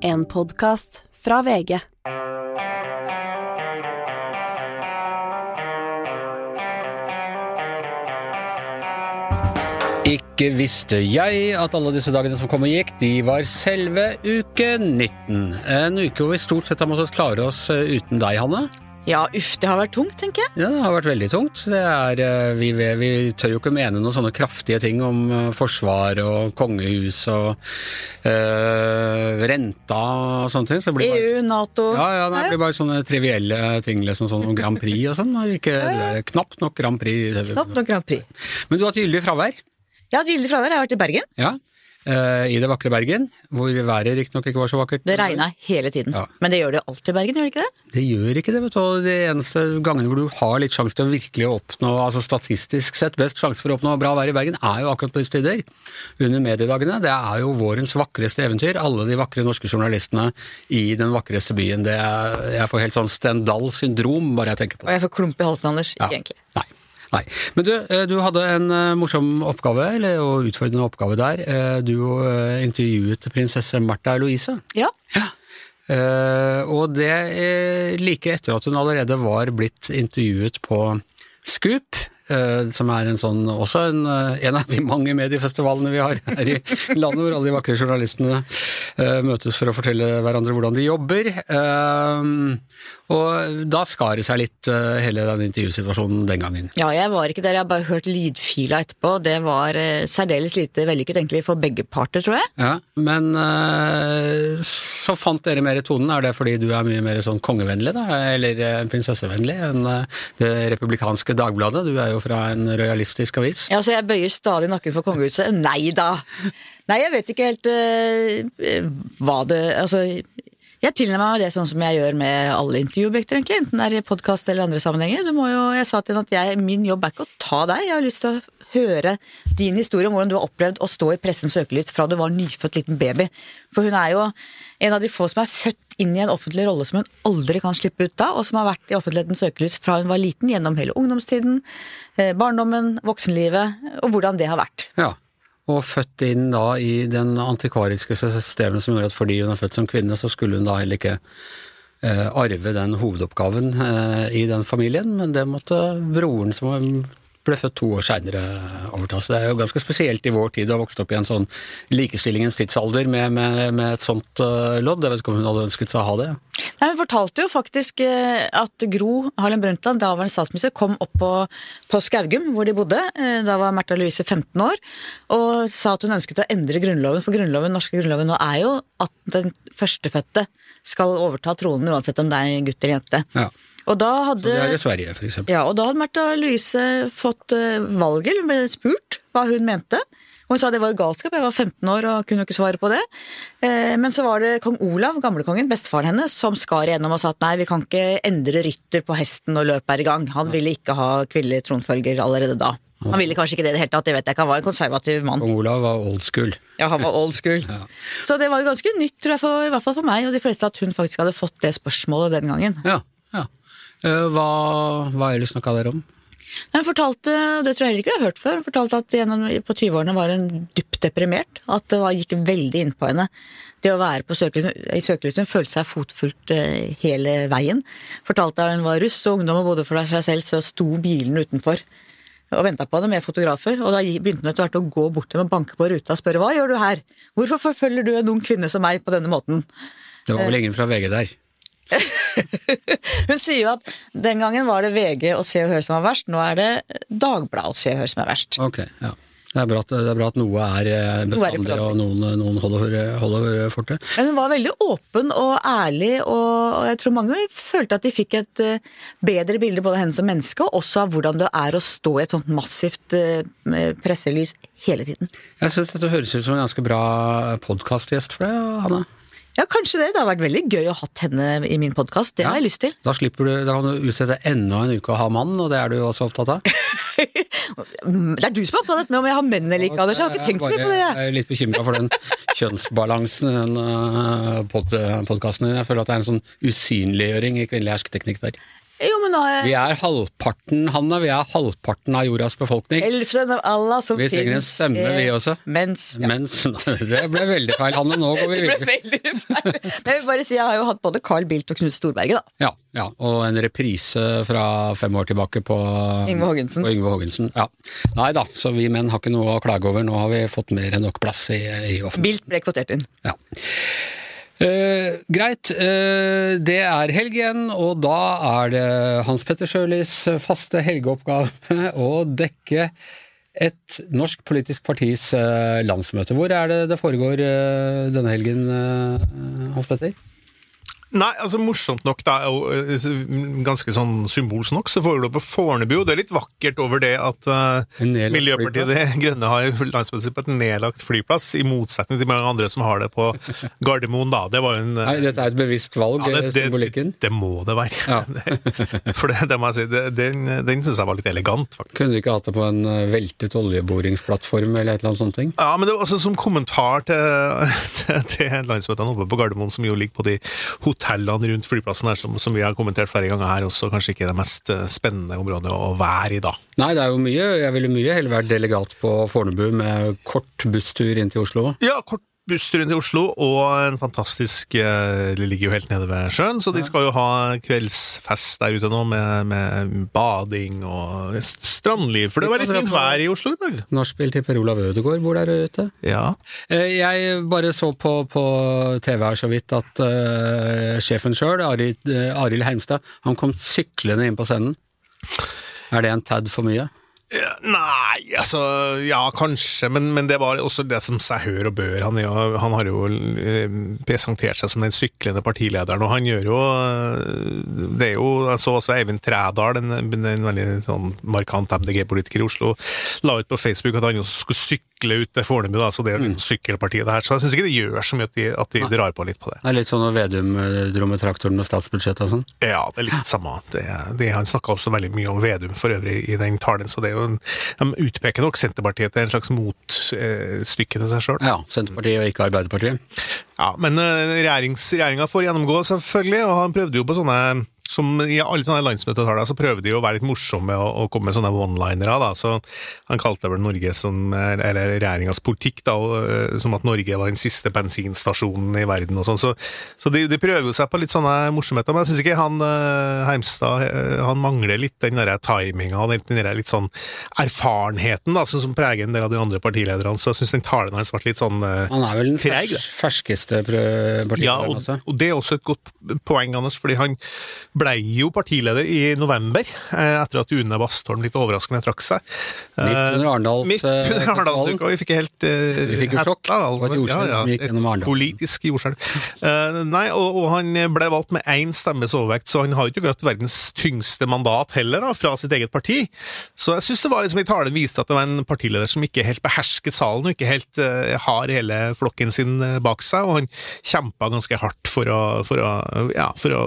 [0.00, 1.74] En podkast fra VG.
[10.08, 14.76] Ikke visste jeg at alle disse dagene som kom og gikk, de var selve uke
[14.78, 15.56] 19.
[15.66, 18.68] En uke hvor vi stort sett har måttet klare oss eh, uten deg, Hanne.
[19.08, 20.50] Ja, uff, det har vært tungt, tenker jeg.
[20.60, 21.62] Ja, det har vært veldig tungt.
[21.72, 23.08] Det er, eh, vi, vi
[23.40, 27.54] tør jo ikke mene noen sånne kraftige ting om eh, forsvar og kongehus og
[28.28, 30.00] øh, renta
[30.42, 30.82] og sånne ting.
[30.84, 34.44] Så blir bare, EU, Nato ja, ja, det blir bare sånne trivielle ting liksom sånn
[34.50, 35.32] om Grand Prix og sånn.
[35.56, 37.32] Ikke, er knapt nok Grand Prix.
[37.54, 38.28] Knapt nok Grand Prix.
[38.68, 39.56] Men du har hatt gyldig fravær.
[39.56, 41.32] Jeg har hatt gyldig fravær, jeg har vært i Bergen.
[41.40, 41.56] Ja.
[42.06, 45.04] Eh, I det vakre Bergen, hvor været riktignok ikke var så vakkert.
[45.08, 46.14] Det regna hele tiden.
[46.14, 46.26] Ja.
[46.42, 47.86] Men det gjør det alltid i Bergen, gjør det ikke det?
[47.96, 49.02] Det gjør ikke det, vet du.
[49.04, 53.18] De eneste gangene hvor du har litt sjanse til å virkelig oppnå, altså statistisk sett
[53.20, 55.64] best sjanse for å oppnå bra vær i Bergen, er jo akkurat på disse tider.
[56.22, 57.00] Under mediedagene.
[57.04, 58.80] Det er jo vårens vakreste eventyr.
[58.80, 60.30] Alle de vakre norske journalistene
[60.74, 61.86] i den vakreste byen.
[61.86, 65.40] Det er, jeg får helt sånn Stendal-syndrom bare jeg tenker på Og jeg får klump
[65.40, 65.94] i halsen, Anders.
[65.98, 66.06] Ja.
[66.08, 66.40] Ikke egentlig.
[66.58, 66.68] Nei.
[67.14, 67.22] Nei.
[67.56, 71.42] Men du, eh, du hadde en eh, morsom oppgave, eller og utfordrende oppgave der.
[71.44, 71.94] Eh, Du
[72.62, 74.58] intervjuet prinsesse Märtha Louise.
[74.76, 74.90] Ja.
[75.14, 75.28] ja.
[76.68, 81.00] og det like etter at hun allerede var blitt intervjuet på
[81.48, 81.96] Scoop,
[82.74, 86.52] som er en sånn, også en, eh, en av de mange mediefestivalene vi har her
[86.54, 86.58] i
[86.98, 91.30] landet, hvor alle de vakre journalistene eh, møtes for å fortelle hverandre hvordan de jobber.
[91.32, 92.28] Eh,
[93.08, 96.66] og da skar det seg litt eh, hele den intervjusituasjonen den gangen.
[96.76, 99.14] ja, jeg var ikke der, jeg har bare hørt lydfila etterpå.
[99.24, 102.50] Det var eh, særdeles lite vellykket egentlig for begge parter, tror jeg.
[102.60, 106.10] Ja, Men eh, så fant dere mer tonen.
[106.12, 108.04] Er det fordi du er mye mer sånn kongevennlig, da?
[108.34, 111.86] Eller eh, prinsessevennlig enn eh, det republikanske Dagbladet?
[111.88, 113.68] Du er jo fra en rojalistisk avis.
[113.72, 115.52] Ja, så jeg bøyer stadig nakken for kongehuset.
[115.54, 116.14] Nei da!
[116.88, 118.86] Nei, jeg vet ikke helt uh,
[119.20, 120.06] hva det Altså,
[120.78, 123.58] jeg tilnærmer meg det sånn som jeg gjør med alle intervjuobjekter, egentlig.
[123.64, 125.26] Enten det er i podkast eller andre sammenhenger.
[125.26, 127.64] Du må jo, jeg sa til henne at jeg, min jobb er ikke å ta
[127.72, 129.16] deg, jeg har lyst til å høre
[129.58, 132.32] din historie om hvordan du har opplevd å stå i pressens søkelys fra du var
[132.34, 133.28] nyfødt liten baby.
[133.74, 134.24] For hun er jo
[134.84, 137.62] en av de få som er født inn i en offentlig rolle som hun aldri
[137.64, 140.50] kan slippe ut av, og som har vært i offentlighetens søkelys fra hun var liten,
[140.52, 141.62] gjennom hele ungdomstiden,
[142.16, 144.90] eh, barndommen, voksenlivet, og hvordan det har vært.
[145.00, 145.14] Ja.
[145.68, 149.76] Og født inn da i den antikvariske systemet som gjorde at fordi hun er født
[149.76, 154.64] som kvinne, så skulle hun da heller ikke eh, arve den hovedoppgaven eh, i den
[154.64, 155.76] familien, men det måtte
[156.14, 157.02] broren som
[157.48, 158.42] ble født to år seinere
[158.94, 159.20] overta.
[159.24, 161.28] Så det er jo ganske spesielt i vår tid å ha vokst opp i en
[161.28, 161.46] sånn
[161.94, 165.04] likestillingens tidsalder med, med, med et sånt eh, lodd.
[165.04, 166.28] Jeg vet ikke om hun hadde ønsket seg å ha det.
[166.78, 171.30] Nei, Hun fortalte jo faktisk eh, at Gro Harlem Brundtland, daværende statsminister, kom opp på,
[171.90, 173.00] på Skaugum, hvor de bodde.
[173.18, 174.78] Eh, Da var Märtha Louise 15 år,
[175.34, 177.24] og sa at hun ønsket å endre grunnloven.
[177.24, 180.46] For grunnloven, norske grunnloven nå er jo at den førstefødte
[180.88, 183.24] skal overta tronen uansett om det er gutt eller jente.
[183.36, 183.48] Ja.
[183.88, 185.52] Og da Så hadde det er i Sverige, eksempel.
[185.54, 190.00] ja, og da hadde Märtha Louise fått eh, valget, hun ble spurt hva hun mente.
[190.48, 192.88] Og hun sa det var galskap, jeg var 15 år og kunne ikke svare på
[192.88, 193.00] det.
[193.60, 197.34] Eh, men så var det kong Olav, gamlekongen, bestefaren hennes, som skar igjennom og sa
[197.34, 200.24] at nei, vi kan ikke endre rytter på hesten når løpet er i gang.
[200.36, 202.74] Han ville ikke ha kvinnelig tronfølger allerede da.
[203.04, 204.62] Han ville kanskje ikke det i det hele tatt, det vet jeg ikke, han var
[204.62, 205.44] en konservativ mann.
[205.44, 206.56] Kong Olav var old school.
[206.80, 207.62] Ja, han var old school.
[208.26, 210.34] Så det var jo ganske nytt, tror jeg, for, i hvert fall for meg og
[210.34, 212.80] de fleste, at hun faktisk hadde fått det spørsmålet den gangen.
[212.88, 213.04] Ja, ja.
[214.04, 214.48] Hva,
[215.10, 216.04] hva ellers snakka dere om?
[216.72, 217.32] Hun fortalte,
[217.64, 220.14] det tror jeg heller ikke jeg har hørt før, hun fortalte at gjennom, på 20-årene
[220.16, 221.62] var hun dypt deprimert.
[221.68, 223.28] At det var, gikk veldig inn på henne.
[223.84, 227.82] Det å være på søkelyset, i søkelyset, hun følte seg fotfulgt eh, hele veien.
[228.26, 231.38] Fortalte at hun var russ og ungdom og bodde for seg selv, så sto bilen
[231.38, 231.82] utenfor
[232.56, 233.76] og venta på henne med fotografer.
[233.84, 236.14] Og da begynte hun etter hvert å gå bort til dem og banke på ruta
[236.14, 237.02] og spørre hva gjør du her?
[237.36, 239.60] Hvorfor forfølger du en ung kvinne som meg på denne måten?
[240.24, 241.36] Det var vel ingen fra VG der?
[243.30, 246.10] Hun sier jo at den gangen var det VG og Se og Hør som var
[246.10, 246.68] verst, nå er det
[247.08, 248.60] Dagbladet og Se og Hør som er verst.
[248.64, 249.14] Ok, ja.
[249.48, 252.58] Det er bra at, det er bra at noe er eh, bestandig, og noen, noen
[252.60, 254.04] holder, holder fortet.
[254.18, 258.12] Men hun var veldig åpen og ærlig, og og jeg tror mange følte at de
[258.14, 258.82] fikk et eh,
[259.24, 262.14] bedre bilde både av henne som menneske, og også av hvordan det er å stå
[262.18, 264.54] i et sånt massivt eh, presselys
[264.86, 265.30] hele tiden.
[265.62, 267.02] Jeg syns dette høres ut som en ganske bra
[267.64, 269.04] podkastgjest for deg, Hanne.
[269.58, 270.12] Ja, kanskje det.
[270.14, 272.36] Det har vært veldig gøy å ha henne i min podkast.
[272.38, 272.92] Det har jeg lyst til.
[273.02, 275.80] Da slipper du, da kan du utsette enda en uke å ha mann, og det
[275.80, 276.62] er du jo også opptatt av.
[277.68, 279.98] Det er du som er opptatt av dette med om jeg har menn eller ikke,
[280.00, 280.18] Anders.
[280.20, 280.98] Jeg har ikke tenkt så mye på det.
[280.98, 281.16] jeg.
[281.18, 282.06] Jeg er litt bekymra for den
[282.56, 284.94] kjønnsbalansen i den uh, pod
[285.28, 285.76] podkasten din.
[285.76, 288.60] Jeg føler at det er en sånn usynliggjøring i kvinnelig hersketeknikk der.
[288.98, 293.04] Jo, men nå er Vi er halvparten, Hanne, vi er halvparten av jordas befolkning.
[293.06, 295.54] Elfsen av Allah som Vi trenger en stemme, eh, vi også.
[295.70, 296.26] Mens ja.
[296.30, 296.56] Mens
[297.12, 298.18] Det ble veldig feil, Hanne.
[298.18, 299.78] Nå går vi Det ble veldig feil.
[300.02, 302.40] Men jeg vil bare si, jeg har jo hatt både Carl Bildt og Knut Storberget,
[302.40, 302.56] da.
[302.66, 304.64] Ja, ja, og en reprise fra
[304.98, 305.76] fem år tilbake på
[306.26, 306.82] Yngve Haagensen.
[306.86, 307.52] på Yngve Haagensen.
[307.54, 307.68] Ja.
[308.18, 310.02] Nei da, så vi menn har ikke noe å klage over.
[310.06, 312.32] Nå har vi fått mer enn nok plass i, i offentlig.
[312.32, 313.06] Bildt ble kvotert inn.
[313.28, 313.36] Ja.
[314.58, 318.18] Eh, greit, eh, det er helg igjen, og da
[318.64, 318.86] er det
[319.28, 320.12] Hans Petter Sjølis
[320.42, 322.88] faste helgeoppgave å dekke
[323.58, 326.34] et norsk politisk partis eh, landsmøte.
[326.38, 330.14] Hvor er det det foregår eh, denne helgen, eh, Hans Petter?
[331.16, 333.04] Nei, altså morsomt nok, da, og eh,
[333.64, 335.94] ganske sånn symbolsk nok, så foregår det på Fornebu.
[336.04, 340.50] Det er litt vakkert over det at uh, Miljøpartiet De Grønne har landsmøtet på et
[340.52, 343.30] nedlagt flyplass, i motsetning til mange andre som har det på
[343.88, 344.28] Gardermoen.
[344.34, 344.42] da.
[344.52, 347.14] Det var en Nei, dette er et bevisst valg, Ja, det, symbolikken.
[347.24, 348.02] det må det være.
[348.04, 348.20] Ja.
[349.18, 351.96] For det, det må jeg si, det, den, den syns jeg var litt elegant, faktisk.
[352.02, 355.38] Kunne du ikke hatt det på en eh, veltet oljeboringsplattform eller et eller annet sånt?
[355.40, 355.56] ting?
[355.56, 357.64] Ja, men det var også som kommentar til,
[358.02, 360.38] til, til landsmøtene oppe på Gardermoen, som jo ligger på de
[360.84, 364.28] hotellene rundt flyplassen her, som, som vi har kommentert flere ganger her, også kanskje ikke
[364.28, 366.52] det mest eh, spennende området å være i da.
[366.78, 367.46] Nei, det er jo mye.
[367.62, 371.74] Jeg ville mye heller vært delegat på Fornebu med kort busstur inn til Oslo.
[371.84, 376.08] Ja, kort busstur inn til Oslo, og en fantastisk eh, Det ligger jo helt nede
[376.10, 377.28] ved sjøen, så de skal jo ha
[377.64, 382.32] kveldsfest der ute nå, med, med bading og strandliv.
[382.34, 383.80] For det var litt fint vær i Oslo i dag.
[383.94, 385.88] Nachspiel til Per Olav Ødegaard bor der ute.
[386.06, 386.24] Ja.
[386.68, 388.44] Eh, Jeg bare så på, på
[389.04, 394.46] TV her så vidt at uh, sjefen sjøl, Arild Heimstad, han kom syklende inn på
[394.48, 394.76] scenen.
[395.92, 396.88] Er det en tad for mye?
[397.28, 398.60] Nei, altså
[399.04, 401.98] Ja, kanskje, men, men det var også det som seg hør og bør.
[402.06, 402.32] Han, ja,
[402.62, 403.68] han har jo eh,
[404.08, 407.60] presentert seg som den syklende partilederen, og han gjør jo eh,
[408.00, 412.48] Det er jo Jeg så også Eivind Trædal, en, en veldig sånn markant MDG-politiker i
[412.48, 412.72] Oslo,
[413.28, 416.14] la ut på Facebook at han jo skulle sykle ut til Fornebu, da, så det
[416.14, 417.24] er liksom sykkelpartiet der.
[417.24, 419.38] Så jeg syns ikke det gjør så mye at de, at de drar på litt
[419.42, 419.60] på det.
[419.62, 422.44] Det er litt sånn når Vedum eh, dro med traktoren med statsbudsjettet og sånn.
[422.64, 423.54] Ja, det er litt samme.
[423.72, 423.84] Det,
[424.18, 427.12] det, han snakka også veldig mye om Vedum for øvrig i den talen, så det
[427.12, 427.40] er jo en,
[427.78, 431.42] de utpeker nok Senterpartiet til en slags motstykke til seg sjøl.
[431.46, 433.02] Ja, Senterpartiet og ikke Arbeiderpartiet.
[433.58, 437.38] Ja, men uh, regjeringa får gjennomgå, selvfølgelig, og han prøvde jo på sånne
[437.88, 441.30] som I alle sånne landsmøtetaler så prøver de å være litt morsomme og, og komme
[441.30, 442.18] med sånne one-linere.
[442.20, 442.58] da, så
[443.08, 447.32] Han kalte vel Norge som, eller regjeringas politikk da, og, uh, som at Norge var
[447.32, 449.18] den siste bensinstasjonen i verden.
[449.20, 449.54] og sånn, Så,
[450.00, 451.96] så de, de prøver jo seg på litt sånne morsomheter.
[451.96, 453.86] Men jeg syns ikke han uh, Heimstad
[454.24, 456.88] han mangler litt den der timinga og den, den der litt sånn
[457.40, 460.18] erfarenheten da, som, som preger en del av de andre partilederne.
[460.20, 462.74] Så jeg syns den talen hans ble litt sånn uh, Han er vel den Treig,
[462.76, 464.98] fers ferskeste partilederen, ja, og, også.
[465.04, 465.92] og det er også et godt
[466.28, 467.16] poeng, Anders, fordi han
[467.78, 472.24] ble jo partileder i november, eh, etter at Une Bastholm litt overraskende trakk seg.
[472.78, 476.26] Midt under Arendals, Midt eh, under Arendalsuka, og vi fikk helt eh, Vi fikk jo
[476.30, 476.44] sjokk.
[476.48, 478.08] Det var et jordskjelv som gikk gjennom Arendal.
[478.08, 479.08] Politisk jordskjelv.
[479.48, 482.94] Eh, nei, og, og han ble valgt med én stemmes overvekt, så han har jo
[482.94, 486.02] ikke gått verdens tyngste mandat heller, da, fra sitt eget parti.
[486.58, 489.04] Så jeg syns det var liksom i talen viste at det var en partileder som
[489.04, 493.26] ikke helt behersket salen, og ikke helt eh, har hele flokken sin eh, bak seg,
[493.28, 493.50] og han
[493.86, 495.72] kjempa ganske hardt for å, for å,
[496.14, 496.62] ja, for å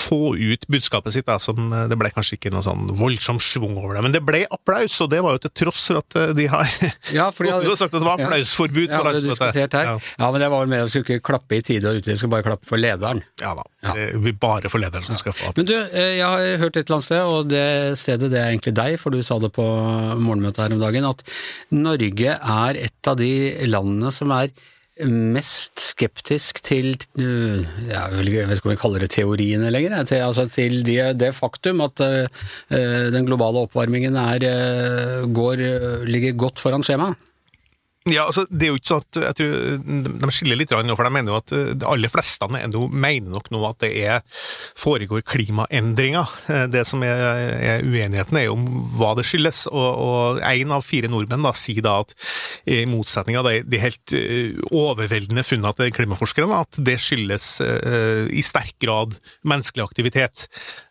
[0.00, 3.76] få ut budskapet sitt, da, som eh, det ble kanskje ikke noe sånn voldsom schwung
[3.76, 6.32] over det, men det ble applaus, og det var jo til tross for at eh,
[6.38, 6.64] de har
[7.12, 9.76] Ja, fordi- Du har sagt at det var applausforbud Ja, på landsmøtet.
[9.76, 9.98] Ja.
[10.18, 12.32] Ja, men det var vel mer å skulle ikke klappe i tide og utide, skulle
[12.38, 13.20] bare klappe for lederen.
[13.42, 13.64] Ja da.
[13.84, 13.92] Ja.
[13.98, 15.56] Det blir bare for lederen som skal få applaus.
[15.60, 17.66] Men du, eh, jeg har hørt et eller annet sted, og det
[18.00, 19.66] stedet det er egentlig deg, for du sa det på
[20.22, 21.22] morgenmøtet her om dagen, at
[21.74, 23.32] Norge er et av de
[23.68, 24.50] landene som er
[25.04, 30.46] mest skeptisk til ja, Jeg vet ikke om vi kaller det teoriene lenger, til, altså
[30.48, 32.28] til det, det faktum at øh,
[33.12, 35.64] den globale oppvarmingen er, går,
[36.08, 37.20] ligger godt foran skjemaet.
[38.06, 41.08] Ja, altså, det er jo ikke sånn at jeg tror De skiller litt, rann, for
[41.08, 44.20] de mener jo at eh, de aller fleste er mener nok nå at det er,
[44.78, 46.34] foregår klimaendringer.
[46.52, 47.22] Eh, Det som er,
[47.56, 48.66] er uenigheten, er jo om
[48.98, 49.64] hva det skyldes.
[49.72, 52.14] Og, én av fire nordmenn da, sier da at
[52.70, 58.42] i motsetning av de, de helt eh, overveldende funnene til klimaforskerne, at det skyldes i
[58.44, 60.46] sterk grad menneskelig aktivitet.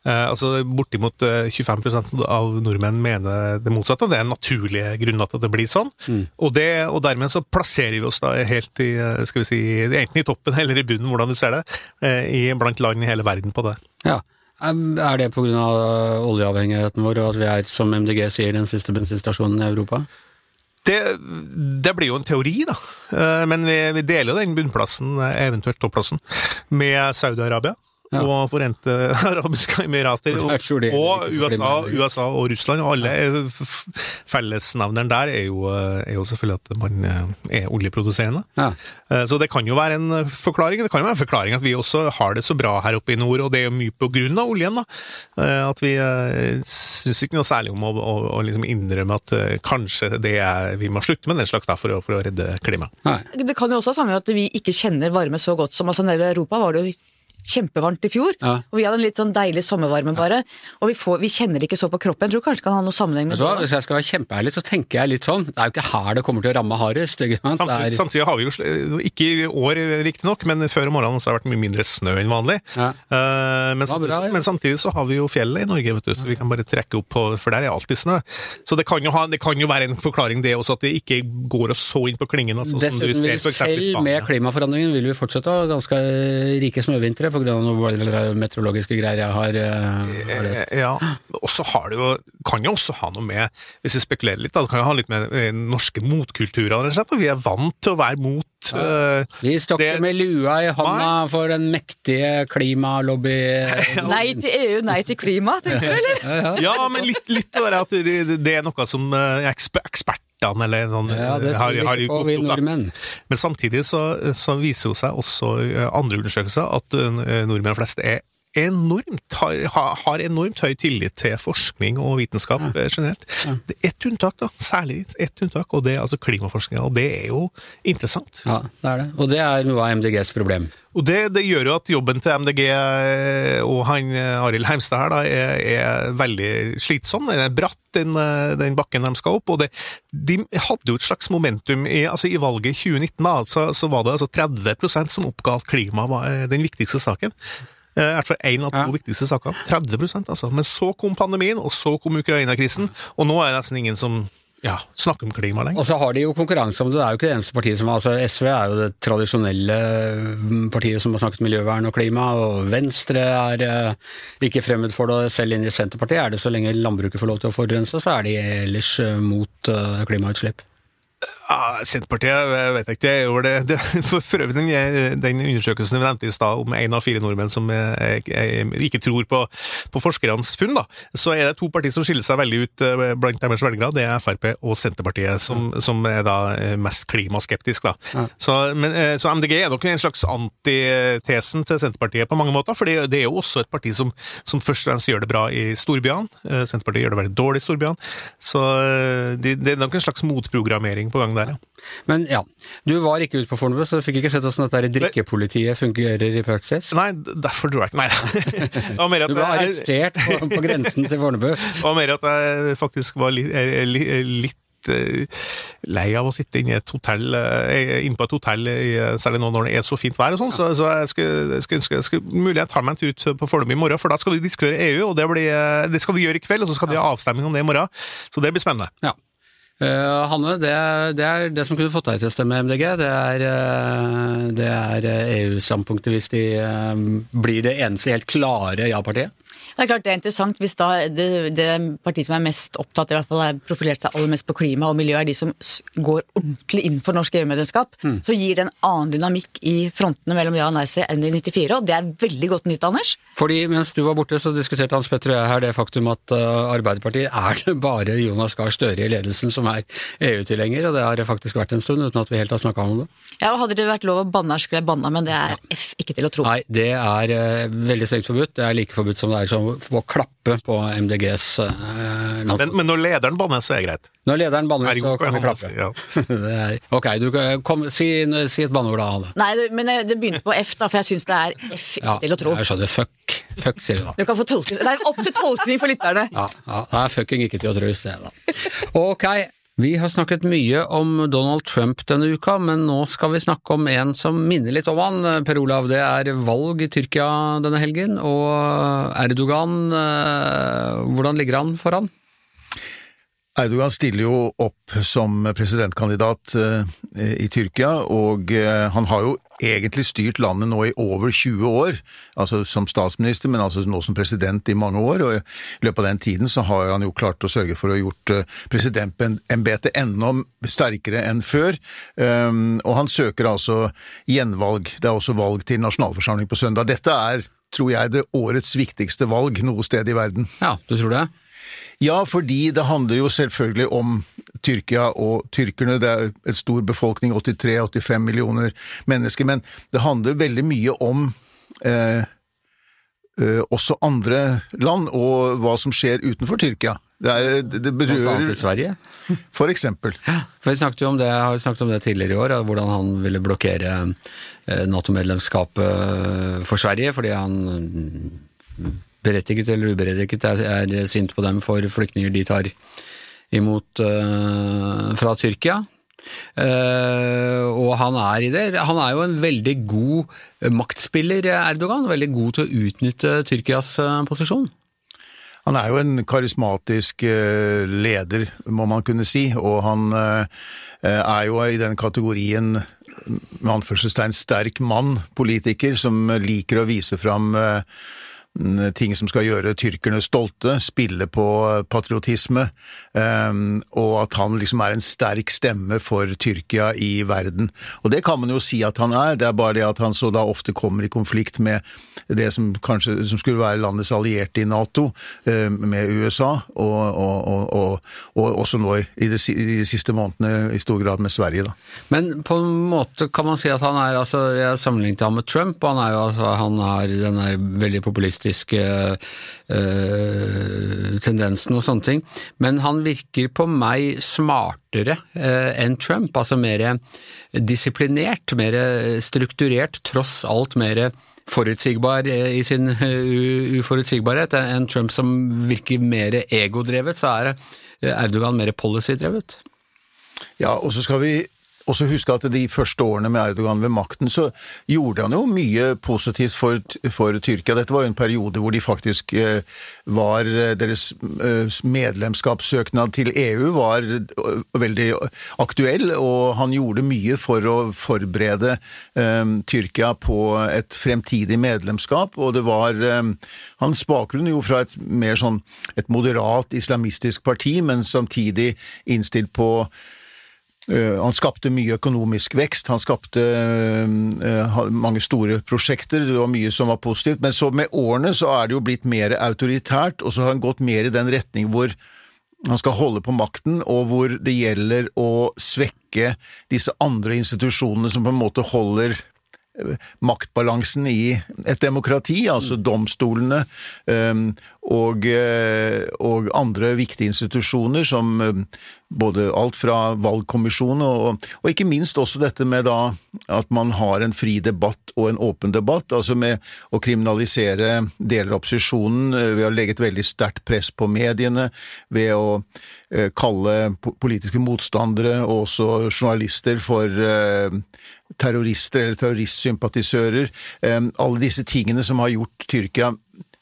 [0.06, 4.10] Altså Bortimot eh, 25% av nordmenn mener det motsatte.
[4.12, 5.90] Det er naturlige grunner til at det blir sånn.
[6.38, 9.60] Og, det, og dermed så plasserer vi oss da helt i eh, skal vi si,
[9.86, 11.64] enten i toppen eller i bunnen, hvordan du ser det,
[12.06, 13.78] eh, i, blant land i hele verden på det.
[14.08, 14.22] Ja.
[14.66, 15.64] Er det pga.
[16.24, 20.06] oljeavhengigheten vår, og at vi er, som MDG sier, den siste bensinstasjonen i Europa?
[20.86, 21.00] Det,
[21.84, 22.78] det blir jo en teori, da.
[23.12, 26.24] Eh, Men vi, vi deler jo den bunnplassen, eventuelt topplassen,
[26.70, 27.76] med Saudi-Arabia.
[28.16, 28.94] Og Forente
[29.32, 30.52] arabiske emirater, og,
[30.94, 31.72] og USA.
[31.90, 32.84] USA og Russland.
[32.86, 33.38] Og alle er
[34.30, 38.44] fellesnevneren der er jo, er jo selvfølgelig at man eh, er oljeproduserende.
[38.60, 38.70] Ja.
[39.12, 40.84] Eh, Så det kan jo være en forklaring.
[40.86, 43.16] Det kan jo være en forklaring at vi også har det så bra her oppe
[43.16, 44.76] i nord, og det er jo mye på grunn av oljen.
[44.80, 44.86] da.
[45.42, 49.36] Eh, At vi eh, syns ikke noe særlig om å, å, å liksom innrømme at
[49.38, 52.24] eh, kanskje det er, vi må slutte med den slags da, for å, for å
[52.26, 52.94] redde klimaet.
[53.36, 55.90] Det kan jo også ha sammenheng med at vi ikke kjenner varme så godt som
[55.92, 56.94] altså nede i Europa var det jo
[57.46, 58.56] kjempevarmt i fjor, Ja.
[58.66, 60.42] og vi hadde en litt sånn deilig sommervarme bare,
[60.82, 62.30] og vi, får, vi kjenner det ikke så på kroppen.
[62.30, 63.52] Jeg tror kanskje det kan ha noe sammenheng med det.
[63.62, 66.18] Hvis jeg skal være kjempeærlig, så tenker jeg litt sånn Det er jo ikke her
[66.18, 67.22] det kommer til å ramme hardest.
[67.22, 71.32] Samtidig, er, samtidig har vi jo, ikke i år riktignok, men før om morgenen så
[71.32, 72.58] har det vært mye mindre snø enn vanlig.
[72.76, 72.90] Ja.
[72.92, 74.32] Eh, men, bra, ja.
[74.34, 76.66] men samtidig så har vi jo fjellet i Norge, vet du, så vi kan bare
[76.68, 78.20] trekke opp på, for der er alltid snø.
[78.68, 80.94] Så det kan jo, ha, det kan jo være en forklaring det også, at det
[81.02, 81.22] ikke
[81.52, 82.60] går oss så inn på klingen.
[82.62, 86.00] Altså, som du ser selv med klimaforandringen vil vi fortsette å ha ganske
[86.64, 87.56] rike snøvintre pga.
[87.62, 90.94] noen meteorologiske greier jeg har, eh, har Ja,
[91.42, 92.12] og så har det jo,
[92.48, 93.54] kan jo også ha noe med,
[93.86, 96.84] hvis vi spekulerer litt, da, det kan jo ha litt med eh, norske motkulturer, å
[96.90, 97.20] gjøre.
[97.20, 100.72] vi er vant til å være mot eh, Vi står ikke det- med lua i
[100.78, 103.36] hånda for den mektige klimalobby...
[104.16, 106.60] Nei til EU, nei til klima, tenker du, eller?
[106.66, 110.68] Ja, men litt, litt det der at det, det er noe som eh, eksper, ekspertene
[110.68, 112.88] eller sånn Ja, det tror vi ikke på, vi nordmenn.
[113.32, 114.04] Men samtidig så,
[114.38, 116.98] så viser jo seg også eh, andre undersøkelser at
[117.50, 118.22] nordmenn flest er
[118.56, 119.56] enormt, har,
[120.06, 122.86] har- enormt høy tillit til forskning og vitenskap ja.
[122.88, 123.28] generelt.
[123.68, 124.50] Det er ett unntak, da.
[124.62, 126.86] Særlig ett unntak, og det er altså klimaforskninga.
[126.88, 127.46] Og det er jo
[127.84, 128.46] interessant.
[128.48, 129.08] Ja, det er det.
[129.20, 130.70] Og det er noe av MDGs problem.
[130.96, 135.02] Og det, det gjør jo at jobben til MDG eh, og han eh, Arild Heimstad
[135.02, 137.28] her da, er, er veldig slitsom.
[137.28, 139.52] Den er bratt, den, eh, den bakken de skal opp.
[139.52, 139.70] Og det,
[140.16, 143.28] de hadde jo et slags momentum i, altså i valget i 2019.
[143.28, 147.04] da, så, så var det altså 30% som oppga at klima var eh, den viktigste
[147.04, 147.36] saken.
[147.96, 148.88] Eh, I hvert fall én av to Ja.
[148.92, 149.56] viktigste saker.
[149.70, 150.52] 30% altså.
[150.52, 154.26] Men så kom pandemien, og så kom Ukraina-krisen, og nå er det nesten ingen som
[154.66, 155.80] ja, snakker om klima lenger.
[155.80, 156.98] Og så har de jo konkurranse om det.
[156.98, 159.78] Det er jo ikke det eneste partiet som altså SV er jo det tradisjonelle
[160.42, 163.94] mm, partiet som har snakket miljøvern og klima, og Venstre er eh,
[164.42, 165.32] ikke fremmed for det.
[165.36, 168.18] Selv inne i Senterpartiet er det så lenge landbruket får lov til å forurense, så
[168.18, 168.36] er de
[168.66, 170.66] ellers eh, mot eh, klimautslipp.
[171.46, 173.78] Ja, Senterpartiet, jeg vet ikke, Jeg gjorde det, det
[174.10, 177.52] For, for øvrig, den, den undersøkelsen vi nevnte i stad, om én av fire nordmenn
[177.54, 179.42] som jeg, jeg, ikke tror på,
[179.94, 183.04] på forskernes funn, da, så er det to partier som skiller seg veldig ut eh,
[183.20, 183.92] blant deres velgere.
[183.94, 187.86] Det er Frp og Senterpartiet, som, som er da eh, mest klimaskeptisk.
[187.86, 187.94] Da.
[188.16, 188.26] Ja.
[188.42, 192.78] Så, men, eh, så MDG er nok en slags antitesen til Senterpartiet på mange måter,
[192.78, 194.14] for det, det er jo også et parti som,
[194.48, 196.42] som først og fremst gjør det bra i storbyene.
[196.50, 198.12] Eh, Senterpartiet gjør det veldig dårlig i storbyene.
[198.52, 201.76] Så eh, det, det er nok en slags motprogrammering på gang der, ja.
[202.10, 202.42] Men ja,
[202.88, 206.40] du var ikke ute på Fornebu, så du fikk ikke sett hvordan dette drikkepolitiet fungerer
[206.40, 206.92] i praksis.
[206.98, 208.10] Nei, derfor tror jeg ikke Nei.
[209.30, 211.50] Du ble arrestert på, på grensen til Fornebu.
[211.56, 213.52] det var mer at jeg faktisk var litt,
[214.46, 215.44] litt eh,
[215.90, 218.72] lei av å sitte inne, hotell, eh, inne på et hotell,
[219.22, 221.84] særlig nå når det er så fint vær og sånn, så, så jeg skulle, skulle
[221.84, 224.14] ønske jeg skulle mulig jeg tar meg en tur ut på Fornebu i morgen, for
[224.14, 226.66] da skal vi diskutere EU, og det, blir, eh, det skal vi gjøre i kveld,
[226.66, 227.92] og så skal vi ha avstemning om det i morgen.
[228.34, 228.90] Så det blir spennende.
[229.06, 229.16] Ja.
[229.84, 230.72] Eh, Hanne, det
[231.20, 232.84] det er det som kunne fått deg til å stemme MDG.
[233.02, 236.44] Det er, eh, er eh, EU-standpunktet hvis de
[237.36, 239.36] blir det eneste helt klare ja-partiet.
[239.76, 241.68] Det er klart det er interessant hvis da det, det
[242.04, 244.88] partiet som er mest opptatt, i hvert fall er profilert seg aller mest på klima
[244.88, 245.52] og miljø, er de som
[246.00, 250.56] går ordentlig inn for norsk EU-medlemskap, så gir det en annen dynamikk i frontene mellom
[250.56, 253.16] ja og nei-se enn i 94, og det er veldig godt nytt, Anders.
[253.36, 256.36] Fordi mens du var borte, så diskuterte Hans Petter og jeg her det faktum at
[256.36, 259.84] Arbeiderpartiet er det bare Jonas Gahr Støre i ledelsen som er
[260.30, 262.86] EU-tilhenger, og det har det faktisk vært en stund uten at vi helt har snakka
[262.86, 263.08] om det.
[263.42, 265.56] Ja, og Hadde det vært lov å banne her, skulle jeg banna, men det er
[265.74, 266.46] F ikke til å tro.
[266.46, 268.54] Nei, det er eh, veldig strengt forbudt.
[268.60, 272.86] Det er like forbudt som det er som å klappe på MDGs uh, Men, men
[272.86, 274.12] når lederen banner, så er det greit.
[274.30, 275.72] Når lederen banner, så kan vi klappe.
[275.74, 275.90] ja.
[276.46, 278.10] det er, ok, du kan kom, si,
[278.52, 279.32] si et banneord da, Hanne.
[279.42, 281.96] Nei, det, men det det begynte på F, da, for jeg syns det er F
[281.98, 282.54] ikke Ja, til å tro.
[282.60, 282.92] jeg skjønner.
[282.92, 283.40] Fuck.
[283.58, 284.14] Fuck, sier du da.
[284.20, 286.28] Du kan få tolke Det er opp til tolkning for lytterne.
[286.36, 288.56] Ja, ja, det er fucking ikke til å tro, sier jeg da.
[289.02, 289.26] Ok,
[289.76, 293.90] vi har snakket mye om Donald Trump denne uka, men nå skal vi snakke om
[293.92, 295.44] en som minner litt om han.
[295.44, 297.28] Per Olav, det er valg i Tyrkia
[297.64, 298.48] denne helgen, og
[299.20, 302.08] Erdogan, eh, hvordan ligger han foran?
[303.60, 306.96] Erdogan stiller jo opp som presidentkandidat eh,
[307.44, 312.00] i Tyrkia, og eh, han har jo egentlig styrt landet nå i over 20 år,
[312.36, 316.10] altså som statsminister, men altså nå som president i mange år, og i løpet av
[316.10, 319.96] den tiden så har han jo klart å sørge for å ha gjort eh, presidentembetet
[319.96, 320.34] enda
[320.68, 321.78] sterkere enn før,
[322.20, 323.80] um, og han søker altså
[324.30, 324.90] gjenvalg.
[325.00, 326.90] Det er også valg til nasjonalforsamling på søndag.
[326.90, 327.46] Dette er
[327.76, 330.48] tror jeg, det årets viktigste valg noe sted i verden.
[330.62, 331.26] Ja, du tror det?
[332.04, 334.18] Ja, fordi det handler jo selvfølgelig om
[334.66, 336.00] Tyrkia og tyrkerne.
[336.02, 338.74] Det er et stor befolkning, 83-85 millioner
[339.10, 339.48] mennesker.
[339.48, 341.28] Men det handler veldig mye om
[341.86, 342.24] eh,
[343.42, 346.98] eh, også andre land, og hva som skjer utenfor Tyrkia.
[347.16, 348.96] Det, er, det Blant annet i Sverige?
[349.58, 350.18] For eksempel.
[350.20, 353.14] For Vi snakket jo om det, har snakket om det tidligere i år, hvordan han
[353.24, 358.96] ville blokkere eh, Nato-medlemskapet for Sverige, fordi han mm,
[359.26, 362.70] berettiget eller uberettiget er, er sint på dem for flyktninger de tar
[363.54, 365.82] imot uh, fra Tyrkia.
[366.58, 368.66] Uh, og han er i det.
[368.82, 372.10] Han er jo en veldig god maktspiller, Erdogan.
[372.10, 374.66] Veldig god til å utnytte Tyrkias uh, posisjon.
[375.66, 380.68] Han er jo en karismatisk eh, leder, må man kunne si, og han eh,
[381.10, 387.56] er jo i den kategorien med anførselstegn sterk mann, politiker, som liker å vise fram
[387.58, 387.82] eh,
[388.96, 391.46] ting som skal gjøre tyrkerne stolte, spille på
[391.92, 392.64] patriotisme,
[394.00, 397.68] og at han liksom er en sterk stemme for Tyrkia i verden.
[398.04, 400.16] Og det kan man jo si at han er, det er bare det at han
[400.16, 401.84] så da ofte kommer i konflikt med
[402.32, 405.10] det som kanskje som skulle være landets allierte i Nato,
[405.46, 409.40] med USA, og, og, og, og også nå i de,
[409.86, 411.68] siste månedene i stor grad med Sverige.
[411.68, 411.76] Da.
[412.16, 415.48] Men på en måte kan man si at han er altså, Jeg sammenlignet ham med
[415.50, 419.16] Trump, og han er jo altså, han er den der veldig populistiske øh,
[421.24, 422.24] tendensen og sånne ting.
[422.64, 427.00] Men han virker på meg smartere øh, enn Trump, altså mer
[427.56, 428.74] disiplinert, mer
[429.24, 431.10] strukturert, tross alt mer
[431.50, 435.28] forutsigbar i sin uforutsigbarhet enn Trump som
[435.70, 437.54] virker mer egodrevet, så er
[438.02, 439.60] Erdogan mer policydrevet.
[440.60, 441.36] Ja, og så skal vi
[441.90, 444.50] også husk at de første årene med Erdogan ved makten, så
[444.90, 446.82] gjorde han jo mye positivt for,
[447.14, 447.76] for Tyrkia.
[447.78, 449.62] Dette var jo en periode hvor de faktisk eh,
[450.06, 450.48] var
[450.80, 455.10] Deres eh, medlemskapssøknad til EU var eh, veldig
[455.62, 462.56] aktuell, og han gjorde mye for å forberede eh, Tyrkia på et fremtidig medlemskap, og
[462.58, 463.34] det var eh,
[463.84, 465.62] Hans bakgrunn jo fra et mer sånn
[466.00, 468.74] et moderat islamistisk parti, men samtidig
[469.06, 469.88] innstilt på
[470.90, 476.92] han skapte mye økonomisk vekst, han skapte uh, mange store prosjekter, det var mye som
[476.94, 480.46] var positivt, men så med årene så er det jo blitt mer autoritært, og så
[480.46, 481.94] har han gått mer i den retning hvor
[482.66, 486.34] han skal holde på makten, og hvor det gjelder å svekke
[486.72, 489.18] disse andre institusjonene som på en måte holder
[490.24, 491.36] maktbalansen i
[491.68, 493.64] et demokrati, altså domstolene
[494.86, 495.28] og,
[496.20, 498.38] og andre viktige institusjoner som
[499.10, 503.14] både alt fra valgkommisjonen og, og, ikke minst også dette med da
[503.52, 508.52] at man har en fri debatt og en åpen debatt, altså med å kriminalisere deler
[508.52, 511.70] av opposisjonen ved å legge et veldig sterkt press på mediene,
[512.10, 512.62] ved å
[513.14, 517.80] eh, kalle politiske motstandere og også journalister for eh,
[518.42, 520.52] terrorister eller terroristsympatisører.
[520.82, 523.14] Eh, alle disse tingene som har gjort Tyrkia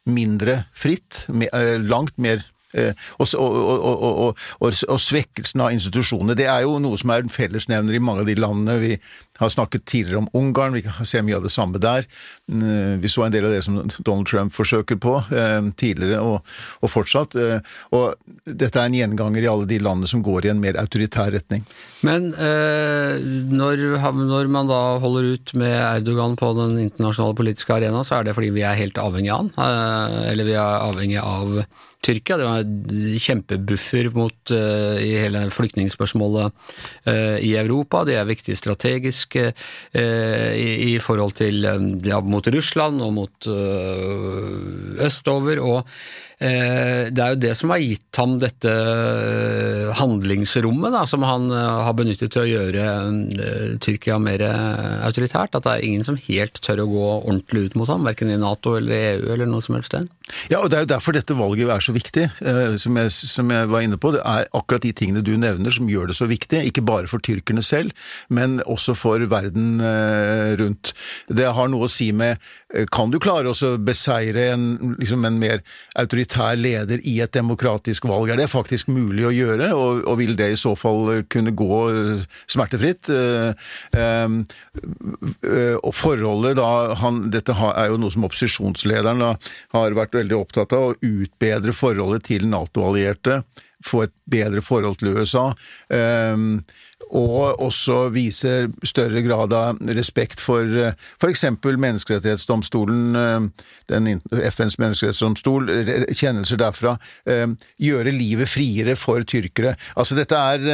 [0.05, 6.37] mindre fritt, eh, langt mer og, og, og, og, svekkelsen av institusjonene.
[6.37, 8.79] Det er jo noe som er en fellesnevner i mange av de landene.
[8.81, 8.97] Vi
[9.41, 12.07] har snakket tidligere om Ungarn, vi ser mye av det samme der.
[12.51, 16.89] Eh, vi så en del av det som Donald Trump forsøker på eh, tidligere, og,
[16.93, 17.35] fortsatt.
[17.95, 18.13] Og
[18.45, 21.63] dette er en gjenganger i alle de landene som går i en mer autoritær retning.
[22.05, 23.85] Men eh, når,
[24.19, 28.35] når, man da holder ut med Erdogan på den internasjonale politiske arena, så er det
[28.37, 29.53] fordi vi er helt avhengig av han.
[29.57, 31.63] Eh, eller vi er avhengig av
[32.03, 32.37] Tyrkia.
[32.39, 32.63] Det var
[33.23, 36.51] kjempebuffer mot, uh, i hele flyktningspørsmålet
[37.07, 38.03] uh, i Europa.
[38.07, 39.51] Det er viktig strategisk uh,
[39.95, 41.63] i, i, forhold til
[42.05, 43.49] ja, mot Russland og mot
[45.03, 45.63] østover.
[45.63, 45.87] og
[46.43, 48.71] det er jo det som har gitt ham dette
[49.95, 54.43] handlingsrommet da, som han har benyttet til å gjøre Tyrkia mer
[55.07, 55.55] autoritært.
[55.55, 58.39] At det er ingen som helt tør å gå ordentlig ut mot ham, verken i
[58.41, 60.09] Nato eller EU eller noe som helst sted.
[60.51, 63.49] Ja, og det er jo derfor dette valget er så viktig, eh, som jeg, som
[63.51, 64.13] jeg, var inne på.
[64.15, 67.23] Det er akkurat de tingene du nevner som gjør det så viktig, ikke bare for
[67.23, 67.91] tyrkerne selv,
[68.33, 70.93] men også for verden eh, rundt.
[71.27, 72.37] Det har noe å si med
[72.73, 75.63] eh, kan du klare å beseire en, liksom en, mer
[75.99, 78.29] autoritær leder i et demokratisk valg?
[78.29, 81.81] Er det faktisk mulig å gjøre, og, og vil det i så fall kunne gå
[82.51, 83.11] smertefritt?
[85.83, 89.35] Og forholdet da han, Dette er jo noe som opposisjonslederen da,
[89.75, 93.43] har vært veldig opptatt av, å utbedre forholdet til Nato-allierte
[93.83, 95.49] få et bedre forhold til USA.
[97.13, 101.43] Og også viser større grad av respekt for f.eks.
[101.61, 103.51] menneskerettighetsdomstolen,
[103.91, 105.69] den FNs menneskerettighetsdomstol,
[106.09, 106.95] kjennelser derfra,
[107.77, 109.75] gjøre livet friere for tyrkere.
[109.93, 110.65] Altså dette er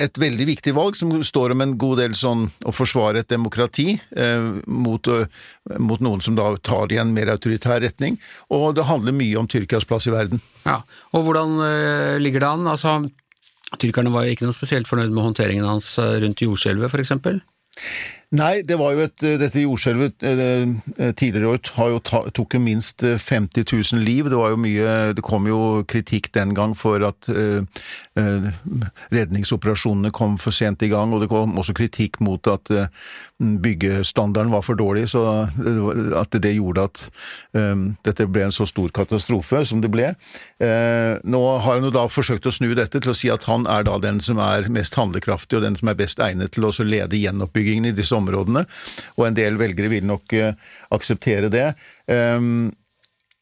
[0.00, 3.98] et veldig viktig valg som står om en god del sånn å forsvare et demokrati
[4.64, 5.12] mot,
[5.76, 8.16] mot noen som da tar det i en mer autoritær retning,
[8.48, 10.40] og det handler mye om Tyrkias plass i verden.
[10.64, 10.80] Ja,
[11.12, 11.60] og hvordan
[12.24, 12.70] ligger det an?
[12.70, 13.02] Altså
[13.78, 17.12] Tyrkerne var jo ikke noe spesielt fornøyd med håndteringen hans eh, rundt jordskjelvet, f.eks.?
[18.30, 23.02] Nei, det var jo et, eh, dette jordskjelvet eh, tidligere i år tok jo minst
[23.02, 24.28] 50 000 liv.
[24.30, 27.66] Det var jo mye Det kom jo kritikk den gang for at uh,
[29.10, 32.88] redningsoperasjonene kom for sent i gang, og det kom også kritikk mot at eh,
[33.40, 35.22] byggestandarden var for dårlig, så
[36.18, 37.04] at det gjorde at
[37.56, 40.12] eh, dette ble en så stor katastrofe som det ble.
[41.24, 43.86] nå har han jo da forsøkt å snu dette til å si at han er
[43.86, 47.18] da den som er mest handlekraftig, og den som er best egnet til å lede
[47.18, 48.66] gjenoppbyggingen i disse områdene,
[49.16, 51.70] og en del velgere vil nok uh, akseptere det.
[52.06, 52.68] Um,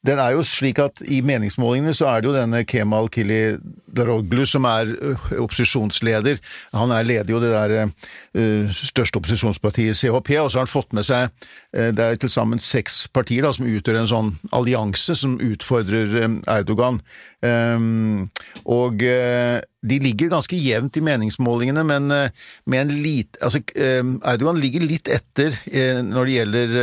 [0.07, 4.67] den er jo slik at I meningsmålingene så er det jo denne Kemal Kilidaroglu som
[4.71, 4.93] er
[5.35, 6.39] opposisjonsleder.
[6.73, 10.95] Han er leder jo det der uh, største opposisjonspartiet CHP, og så har han fått
[10.95, 15.19] med seg uh, Det er til sammen seks partier da, som utgjør en sånn allianse
[15.19, 17.03] som utfordrer um, Erdogan.
[17.39, 18.31] Um,
[18.67, 22.11] og uh, de ligger ganske jevnt i meningsmålingene, men
[22.67, 23.61] med en lit, altså,
[24.27, 25.55] Erdogan ligger litt etter
[26.03, 26.75] når det gjelder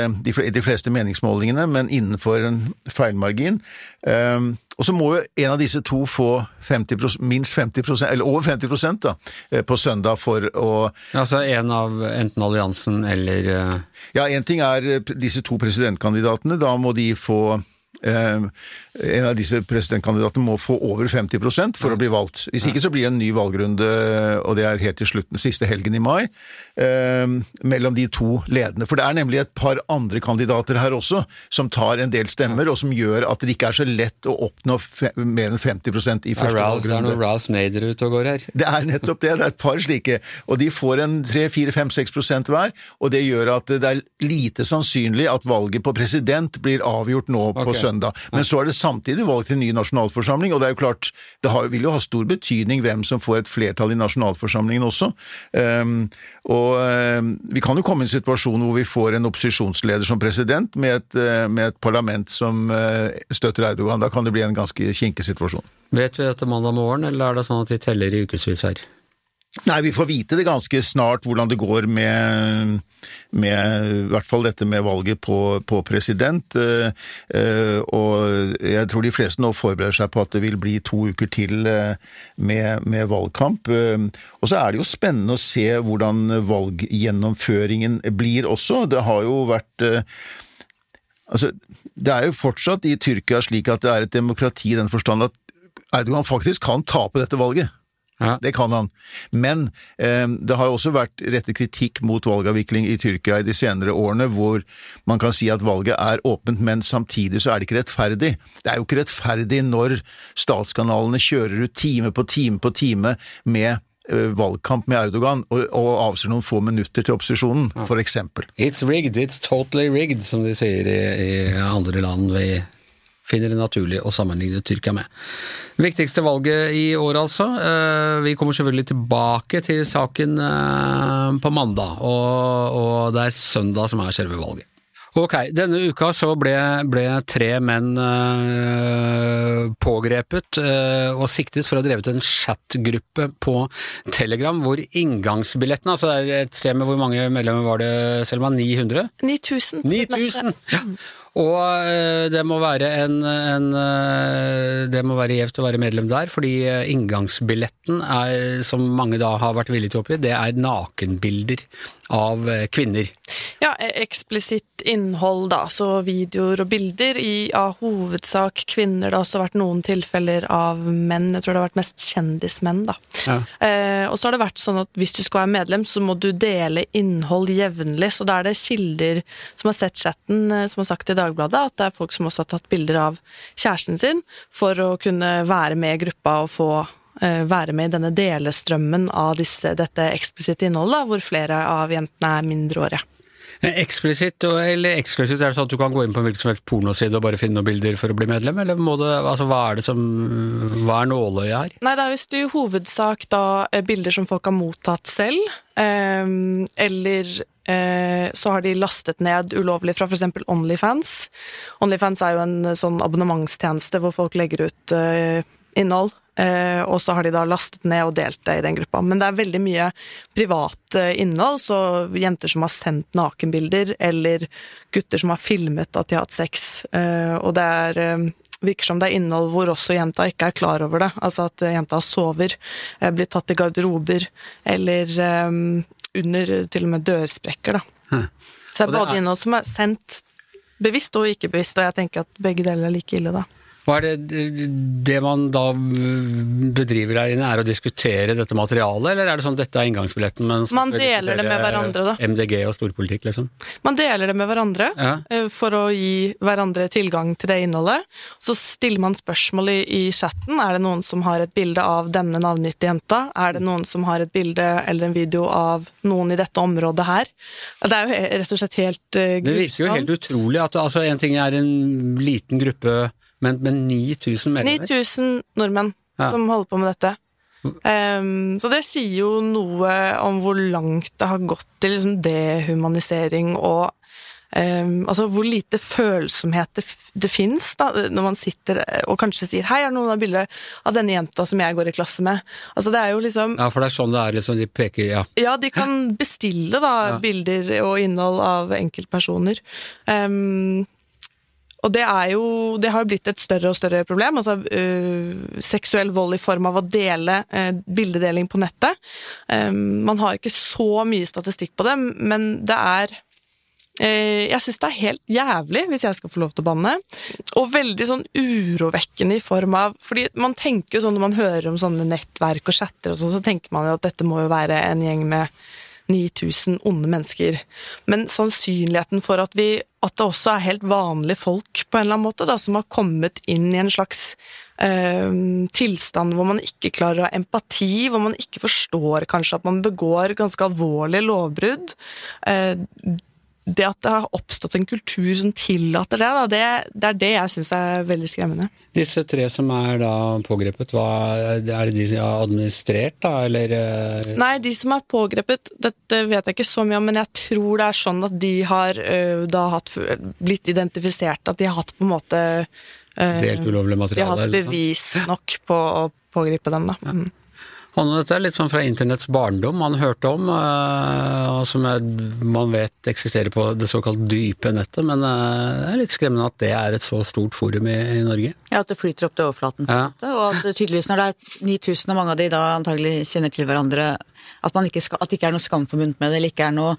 [0.55, 3.59] de fleste meningsmålingene, men innenfor en feilmargin.
[4.07, 6.29] Og så må jo en av disse to få
[6.69, 9.17] 50 minst 50% eller over 50 da,
[9.67, 10.71] på søndag for å
[11.19, 13.51] Altså en av enten alliansen eller
[14.15, 16.55] Ja, én ting er disse to presidentkandidatene.
[16.63, 17.74] Da må de få Eh,
[18.05, 22.45] en av disse presidentkandidatene må få over 50% for å bli valgt.
[22.53, 23.87] Hvis ikke så blir det en ny valgrunde,
[24.45, 26.27] og det er helt til slutten, siste helgen i mai,
[26.79, 27.25] eh,
[27.65, 28.87] mellom de to ledende.
[28.87, 32.69] For det er nemlig et par andre kandidater her også, som tar en del stemmer,
[32.71, 34.77] og som gjør at det ikke er så lett å oppnå
[35.25, 37.09] mer enn 50% i første Ralph, valgrunde.
[37.09, 38.47] Det er noe Ralph Nader ute og går her.
[38.53, 39.33] Det er nettopp det.
[39.35, 40.19] Det er et par slike.
[40.47, 45.47] Og de får en 3-4-5-6% hver, og det gjør at det er lite sannsynlig at
[45.47, 47.79] valget på president blir avgjort nå på Ok.
[47.95, 48.15] Søndag.
[48.31, 51.11] Men så er det samtidig valg til ny nasjonalforsamling, og det er jo klart,
[51.43, 55.11] det har, vil jo ha stor betydning hvem som får et flertall i nasjonalforsamlingen også.
[55.53, 56.09] Um,
[56.45, 56.77] og
[57.19, 60.75] um, vi kan jo komme i en situasjon hvor vi får en opposisjonsleder som president,
[60.75, 64.01] med et, uh, med et parlament som uh, støtter Erdogan.
[64.01, 65.65] Da kan det bli en ganske kinkig situasjon.
[65.95, 68.81] Vet vi dette mandag morgen, eller er det sånn at de teller i ukevis her?
[69.63, 72.81] Nei, vi får vite det ganske snart hvordan det går med,
[73.31, 76.57] med i hvert fall dette med valget på, på president.
[76.59, 76.91] eh,
[77.31, 81.07] eh, og jeg tror de fleste nå forbereder seg på at det vil bli to
[81.07, 81.95] uker til eh,
[82.35, 83.71] med, med valgkamp.
[83.71, 84.09] Eh,
[84.41, 88.83] og så er det jo spennende å se hvordan valggjennomføringen blir også.
[88.91, 90.03] Det har jo vært eh,
[91.25, 91.47] Altså,
[91.97, 95.25] det er jo fortsatt i Tyrkia slik at det er et demokrati i den forstand
[95.25, 95.33] at
[95.89, 97.71] Erdogan faktisk kan tape dette valget.
[98.19, 98.37] Ja.
[98.41, 98.89] Det kan han.
[99.31, 103.95] Men eh, det har også vært rettet kritikk mot valgavvikling i Tyrkia i de senere
[103.95, 104.63] årene, hvor
[105.09, 108.35] man kan si at valget er åpent, men samtidig så er det ikke rettferdig.
[108.63, 109.99] Det er jo ikke rettferdig når
[110.39, 115.91] statskanalene kjører ut time på time på time med eh, valgkamp med Erdogan, og, og
[116.05, 118.47] avser noen få minutter til opposisjonen, for eksempel.
[118.55, 122.47] It's rigged, it's totally rigged, som de sier i, i andre land vi
[123.25, 125.09] finner det naturlig å sammenligne Tyrkia med.
[125.81, 127.49] Viktigste valget i år, altså.
[127.57, 133.91] Eh, Vi kommer selvfølgelig tilbake til saken eh, på mandag, og, og det er søndag
[133.91, 134.69] som er selve valget.
[135.15, 136.51] Ok, denne uka så ble,
[136.91, 143.53] ble tre menn øh, pågrepet øh, og siktet for å ha drevet en chatgruppe på
[144.11, 147.93] Telegram hvor inngangsbillettene, altså det er et sted med hvor mange medlemmer var det,
[148.27, 148.51] Selma?
[148.51, 149.07] 900?
[149.23, 149.87] 9000.
[149.87, 150.51] 9000!
[150.75, 150.83] Ja.
[151.35, 156.07] Og eh, det må være en, en eh, Det må være gjevt å være medlem
[156.11, 160.31] der, fordi eh, inngangsbilletten er, som mange da har vært villige til å oppgi, det
[160.35, 161.65] er nakenbilder
[162.15, 163.09] av kvinner.
[163.63, 165.63] Ja, e- eksplisitt innhold, da.
[165.73, 169.09] Så videoer og bilder i av hovedsak kvinner.
[169.09, 171.31] Det har også vært noen tilfeller av menn.
[171.33, 172.95] Jeg tror det har vært mest kjendismenn, da.
[173.25, 173.39] Ja.
[173.65, 176.13] Eh, og så har det vært sånn at hvis du skal være medlem, så må
[176.19, 178.11] du dele innhold jevnlig.
[178.13, 179.23] Så da er det kilder
[179.55, 182.45] som har sett chatten, som har sagt i Dagbladet, at det er folk som også
[182.45, 183.19] har tatt bilder av
[183.55, 184.21] kjæresten sin
[184.53, 186.69] for å kunne være med i gruppa og få
[187.21, 192.37] eh, være med i denne delestrømmen av disse, dette eksplisitte innholdet, hvor flere av jentene
[192.37, 193.03] er mindreårige.
[193.65, 196.51] Eksplisitt eller eksklusivt, er det sånn at du kan gå inn på en hvilken som
[196.51, 199.47] helst pornoside og bare finne noen bilder for å bli medlem, eller må det, altså
[199.49, 200.01] hva er det som,
[200.83, 201.75] hva er nåløyet her?
[201.85, 206.27] Nei, det er visst i hovedsak da eh, bilder som folk har mottatt selv, eh,
[206.85, 210.27] eller eh, så har de lastet ned ulovlig fra f.eks.
[210.51, 211.15] Onlyfans.
[211.81, 215.41] Onlyfans er jo en eh, sånn abonnementstjeneste hvor folk legger ut eh,
[215.79, 216.13] innhold.
[216.35, 219.01] Eh, og så har de da lastet ned og delt det i den gruppa.
[219.01, 219.89] Men det er veldig mye
[220.35, 221.77] privat eh, innhold, så
[222.11, 224.47] jenter som har sendt nakenbilder, eller
[224.95, 226.83] gutter som har filmet at de har hatt sex.
[226.91, 228.27] Eh, og det er eh,
[228.65, 231.11] virker som det er innhold hvor også jenta ikke er klar over det.
[231.23, 232.57] Altså at jenta sover,
[232.99, 234.27] eh, blir tatt i garderober,
[234.75, 235.61] eller eh,
[236.21, 238.21] under til og med dørsprekker, da.
[238.75, 240.21] Så det er innhold som er sendt
[240.83, 243.45] bevisst og ikke bevisst, og jeg tenker at begge deler er like ille, da.
[243.85, 244.43] Hva er det,
[245.05, 245.67] det man da
[246.75, 250.45] bedriver der inne, er å diskutere dette materialet, eller er det sånn dette er inngangsbilletten,
[250.49, 252.15] men så Man deler det med hverandre, da.
[252.25, 253.49] MDG og storpolitikk, liksom?
[253.85, 255.11] Man deler det med hverandre Ja.
[255.29, 258.05] eh, for å gi hverandre tilgang til det innholdet.
[258.41, 260.59] Så stiller man spørsmål i, i chatten.
[260.59, 263.29] Er det noen som har et bilde av denne navngitte jenta?
[263.35, 267.05] Er det noen som har et bilde eller en video av noen i dette området
[267.05, 267.29] her?
[267.85, 269.45] Det er jo rett og slett helt grusomt.
[269.45, 271.69] Det virker jo helt utrolig at altså, en ting er en
[272.17, 274.87] liten gruppe, men men 9000 medlemmer.
[274.87, 276.29] 9000 nordmenn Ja.
[276.31, 277.17] som holder på med dette.
[277.65, 283.55] Um, så det sier jo noe om hvor langt det har gått til liksom dehumanisering
[283.57, 283.89] og
[284.55, 286.83] um, altså hvor lite følsomhet det,
[287.17, 290.47] det fins når man sitter og kanskje sier 'hei, er det noen av bildet
[290.85, 292.41] av denne jenta som jeg går i klasse med'?
[292.77, 295.05] Altså Det er jo liksom Ja, for det er sånn det er, liksom, de peker,
[295.09, 295.25] ja.
[295.35, 297.19] ja, de kan bestille da Ja.
[297.19, 299.59] bilder og innhold av enkeltpersoner.
[300.07, 300.85] Ehm,
[301.85, 302.45] og det jo
[302.81, 304.41] Det har jo blitt et større og større problem.
[304.41, 308.97] Altså øh, seksuell vold i form av å dele øh, bildedeling på nettet.
[309.47, 311.95] Um, man har ikke så mye statistikk på det,
[312.25, 313.13] men det er
[314.01, 316.95] eh, jeg syns det er helt jævlig, hvis jeg skal få lov til å banne.
[317.61, 321.71] Og veldig sånn urovekkende i form av fordi man tenker jo sånn Når man hører
[321.71, 324.51] om sånne nettverk og chatter, og sånn, så tenker man jo at dette må jo
[324.51, 325.65] være en gjeng med
[326.11, 327.57] 9000 onde mennesker.
[328.09, 332.17] Men sannsynligheten for at, vi, at det også er helt vanlige folk på en eller
[332.17, 334.35] annen måte, da, som har kommet inn i en slags
[334.81, 335.29] eh,
[335.75, 339.81] tilstand hvor man ikke klarer å ha empati, hvor man ikke forstår kanskje at man
[339.85, 341.95] begår ganske alvorlige lovbrudd.
[342.47, 342.75] Eh,
[343.65, 347.29] det at det har oppstått en kultur som tillater det, da, det, det er det
[347.33, 348.67] jeg syns er veldig skremmende.
[348.95, 350.11] Disse tre som er da
[350.45, 351.07] pågrepet, hva,
[351.57, 356.21] er det de som har administrert, da, eller eh, Nei, de som er pågrepet, dette
[356.29, 359.01] vet jeg ikke så mye om, men jeg tror det er sånn at de har
[359.49, 359.95] da hatt,
[360.37, 362.43] blitt identifisert, at de har hatt på en måte
[363.15, 366.97] delt ulovlig De har hatt bevis nok på å pågripe dem, da.
[367.01, 367.29] Mm.
[367.95, 372.03] Han, dette er litt sånn fra internetts barndom man hørte om, eh, og som er,
[372.43, 376.57] man vet eksisterer på det såkalt dype nettet, men eh, det er litt skremmende at
[376.63, 378.51] det er et så stort forum i, i Norge.
[378.71, 379.87] Ja, at det flyter opp til overflaten.
[379.87, 380.09] Ja.
[380.27, 383.69] Og at tydeligvis når det er 9000, og mange av de da antagelig kjenner til
[383.69, 384.09] hverandre,
[384.63, 386.67] at, man ikke skal, at det ikke er noe skam forbundet med det, eller ikke
[386.67, 386.91] er noe,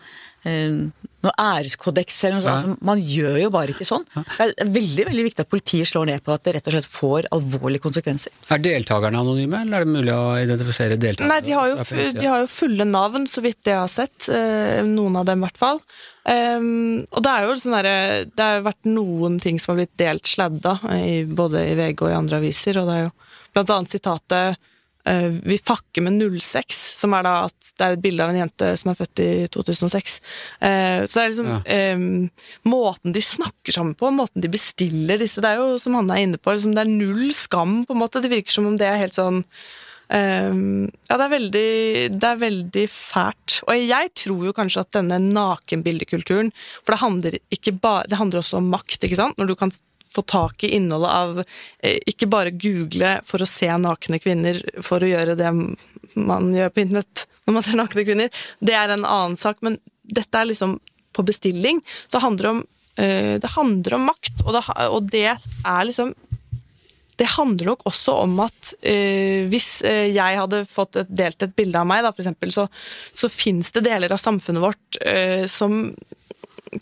[0.47, 0.79] eh,
[1.27, 2.57] noe æreskodeks eller noe sånt.
[2.57, 4.05] Altså, man gjør jo bare ikke sånn.
[4.15, 6.91] Det er veldig veldig viktig at politiet slår ned på at det rett og slett
[6.91, 8.35] får alvorlige konsekvenser.
[8.55, 11.33] Er deltakerne anonyme, eller er det mulig å identifisere deltakerne?
[11.35, 14.29] Nei, de har, jo, de har jo fulle navn, så vidt jeg har sett.
[14.29, 15.81] eh, Noen av dem, i hvert fall.
[16.27, 19.93] Um, og det er jo sånn der, Det har vært noen ting som har blitt
[20.01, 23.13] delt sladda, i, både i VG og i andre aviser, og det er jo
[23.55, 24.57] blant annet sitatet eh,
[25.07, 28.73] 'Vi fakker med 06', som er da at det er et bilde av en jente
[28.77, 30.21] som er født i 2006.
[30.61, 31.61] Eh, så det er liksom Ja.
[31.67, 32.31] em,
[32.67, 36.27] Måten de snakker sammen på, måten de bestiller disse Det er jo, som han er
[36.27, 38.21] inne på, liksom, det er null skam, på en måte.
[38.21, 39.45] Det virker som om det er helt sånn
[40.09, 43.57] Um, ja, det er, veldig, det er veldig fælt.
[43.67, 46.53] Og jeg tror jo kanskje at denne nakenbildekulturen
[46.85, 49.37] For det handler, ikke bare det handler også om makt, ikke sant?
[49.37, 49.73] Når du kan
[50.17, 55.05] få tak i innholdet av eh, Ikke bare google for å se nakne kvinner for
[55.05, 55.53] å gjøre det
[56.17, 58.47] man gjør på internett når man ser nakne kvinner.
[58.59, 60.79] Det er en annen sak, men dette er liksom
[61.15, 61.79] på bestilling.
[62.07, 62.63] Så det handler om,
[62.99, 66.15] eh, det handler om makt, og det, og det er liksom
[67.17, 71.81] det handler nok også om at eh, hvis jeg hadde fått et, delt et bilde
[71.81, 72.67] av meg, da, for eksempel, så,
[73.17, 75.95] så fins det deler av samfunnet vårt eh, som,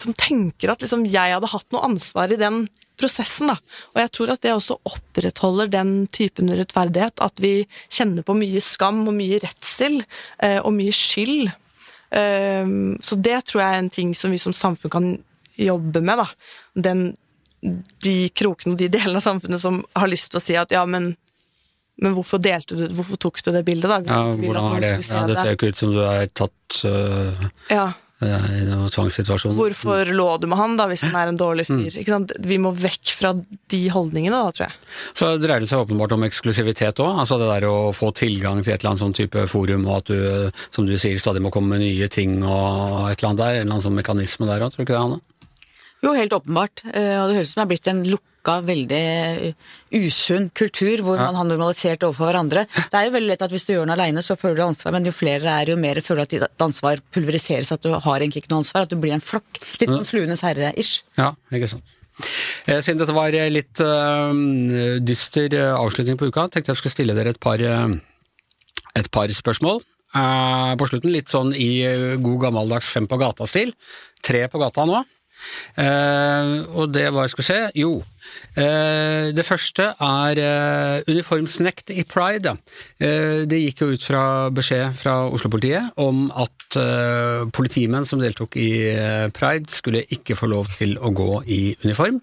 [0.01, 2.65] som tenker at liksom, jeg hadde hatt noe ansvar i den
[3.01, 3.51] prosessen.
[3.53, 3.59] Da.
[3.95, 8.63] Og jeg tror at det også opprettholder den typen urettferdighet, at vi kjenner på mye
[8.65, 10.01] skam og mye redsel
[10.43, 11.53] eh, og mye skyld.
[12.15, 12.73] Eh,
[13.05, 15.13] så det tror jeg er en ting som vi som samfunn kan
[15.61, 16.25] jobbe med.
[16.25, 16.31] Da.
[16.89, 17.07] Den
[18.05, 20.83] de krokene og de delene av samfunnet som har lyst til å si at ja,
[20.89, 21.13] men,
[22.03, 24.01] men hvorfor delte du Hvorfor tok du det bildet, da?
[24.05, 24.91] Ja, hvordan er det?
[25.09, 27.87] Ja, det ser jo ikke ut som du er tatt uh, Ja.
[28.25, 29.55] Eh, i noen tvangssituasjon.
[29.59, 31.83] Hvorfor lå du med han da, hvis han er en dårlig Mm.
[31.85, 31.99] fyr?
[32.03, 32.33] Ikke sant?
[32.41, 33.33] Vi må vekk fra
[33.69, 34.75] de holdningene, da, tror jeg.
[35.15, 38.73] Så dreier det seg åpenbart om eksklusivitet òg, altså det der å få tilgang til
[38.75, 41.69] et eller annet sånn type forum, og at du, som du sier, stadig må komme
[41.77, 44.73] med nye ting og et eller annet der, en eller annen sånn mekanisme der òg,
[44.75, 45.21] tror du ikke det, Hanne?
[46.05, 46.83] Jo, helt åpenbart.
[46.93, 48.03] Eh, Og det høres ut som det er blitt en
[48.45, 49.55] lukka, veldig
[49.95, 52.67] usunn kultur hvor man har normalisert overfor hverandre.
[52.67, 54.93] Det er jo veldig lett at hvis du gjør noe aleine, så føler du ansvar,
[54.93, 58.21] men jo flere det er, jo mer føler du at ansvar pulveriseres, at du har
[58.21, 59.61] egentlig ikke noe ansvar, at du blir en flokk.
[59.81, 61.03] Litt som Fluenes herre-ish.
[61.17, 61.97] Ja, ikke sant.
[62.67, 64.31] Eh, Siden dette var eh, litt uh,
[65.03, 69.83] dyster avslutning på uka, tenkte jeg skulle stille dere et par, et par spørsmål.
[70.15, 71.83] Uh, på slutten litt sånn i
[72.23, 73.75] god gammeldags fem på gata-stil.
[74.23, 75.03] Tre på gata nå.
[75.77, 77.93] Eh, og det var, skal vi se, jo.
[78.57, 82.57] Eh, det første er eh, uniformsnekt i pride.
[82.99, 86.79] Det gikk jo ut fra beskjed fra Oslo-politiet om at
[87.55, 88.71] politimenn som deltok i
[89.35, 92.23] pride, skulle ikke få lov til å gå i uniform.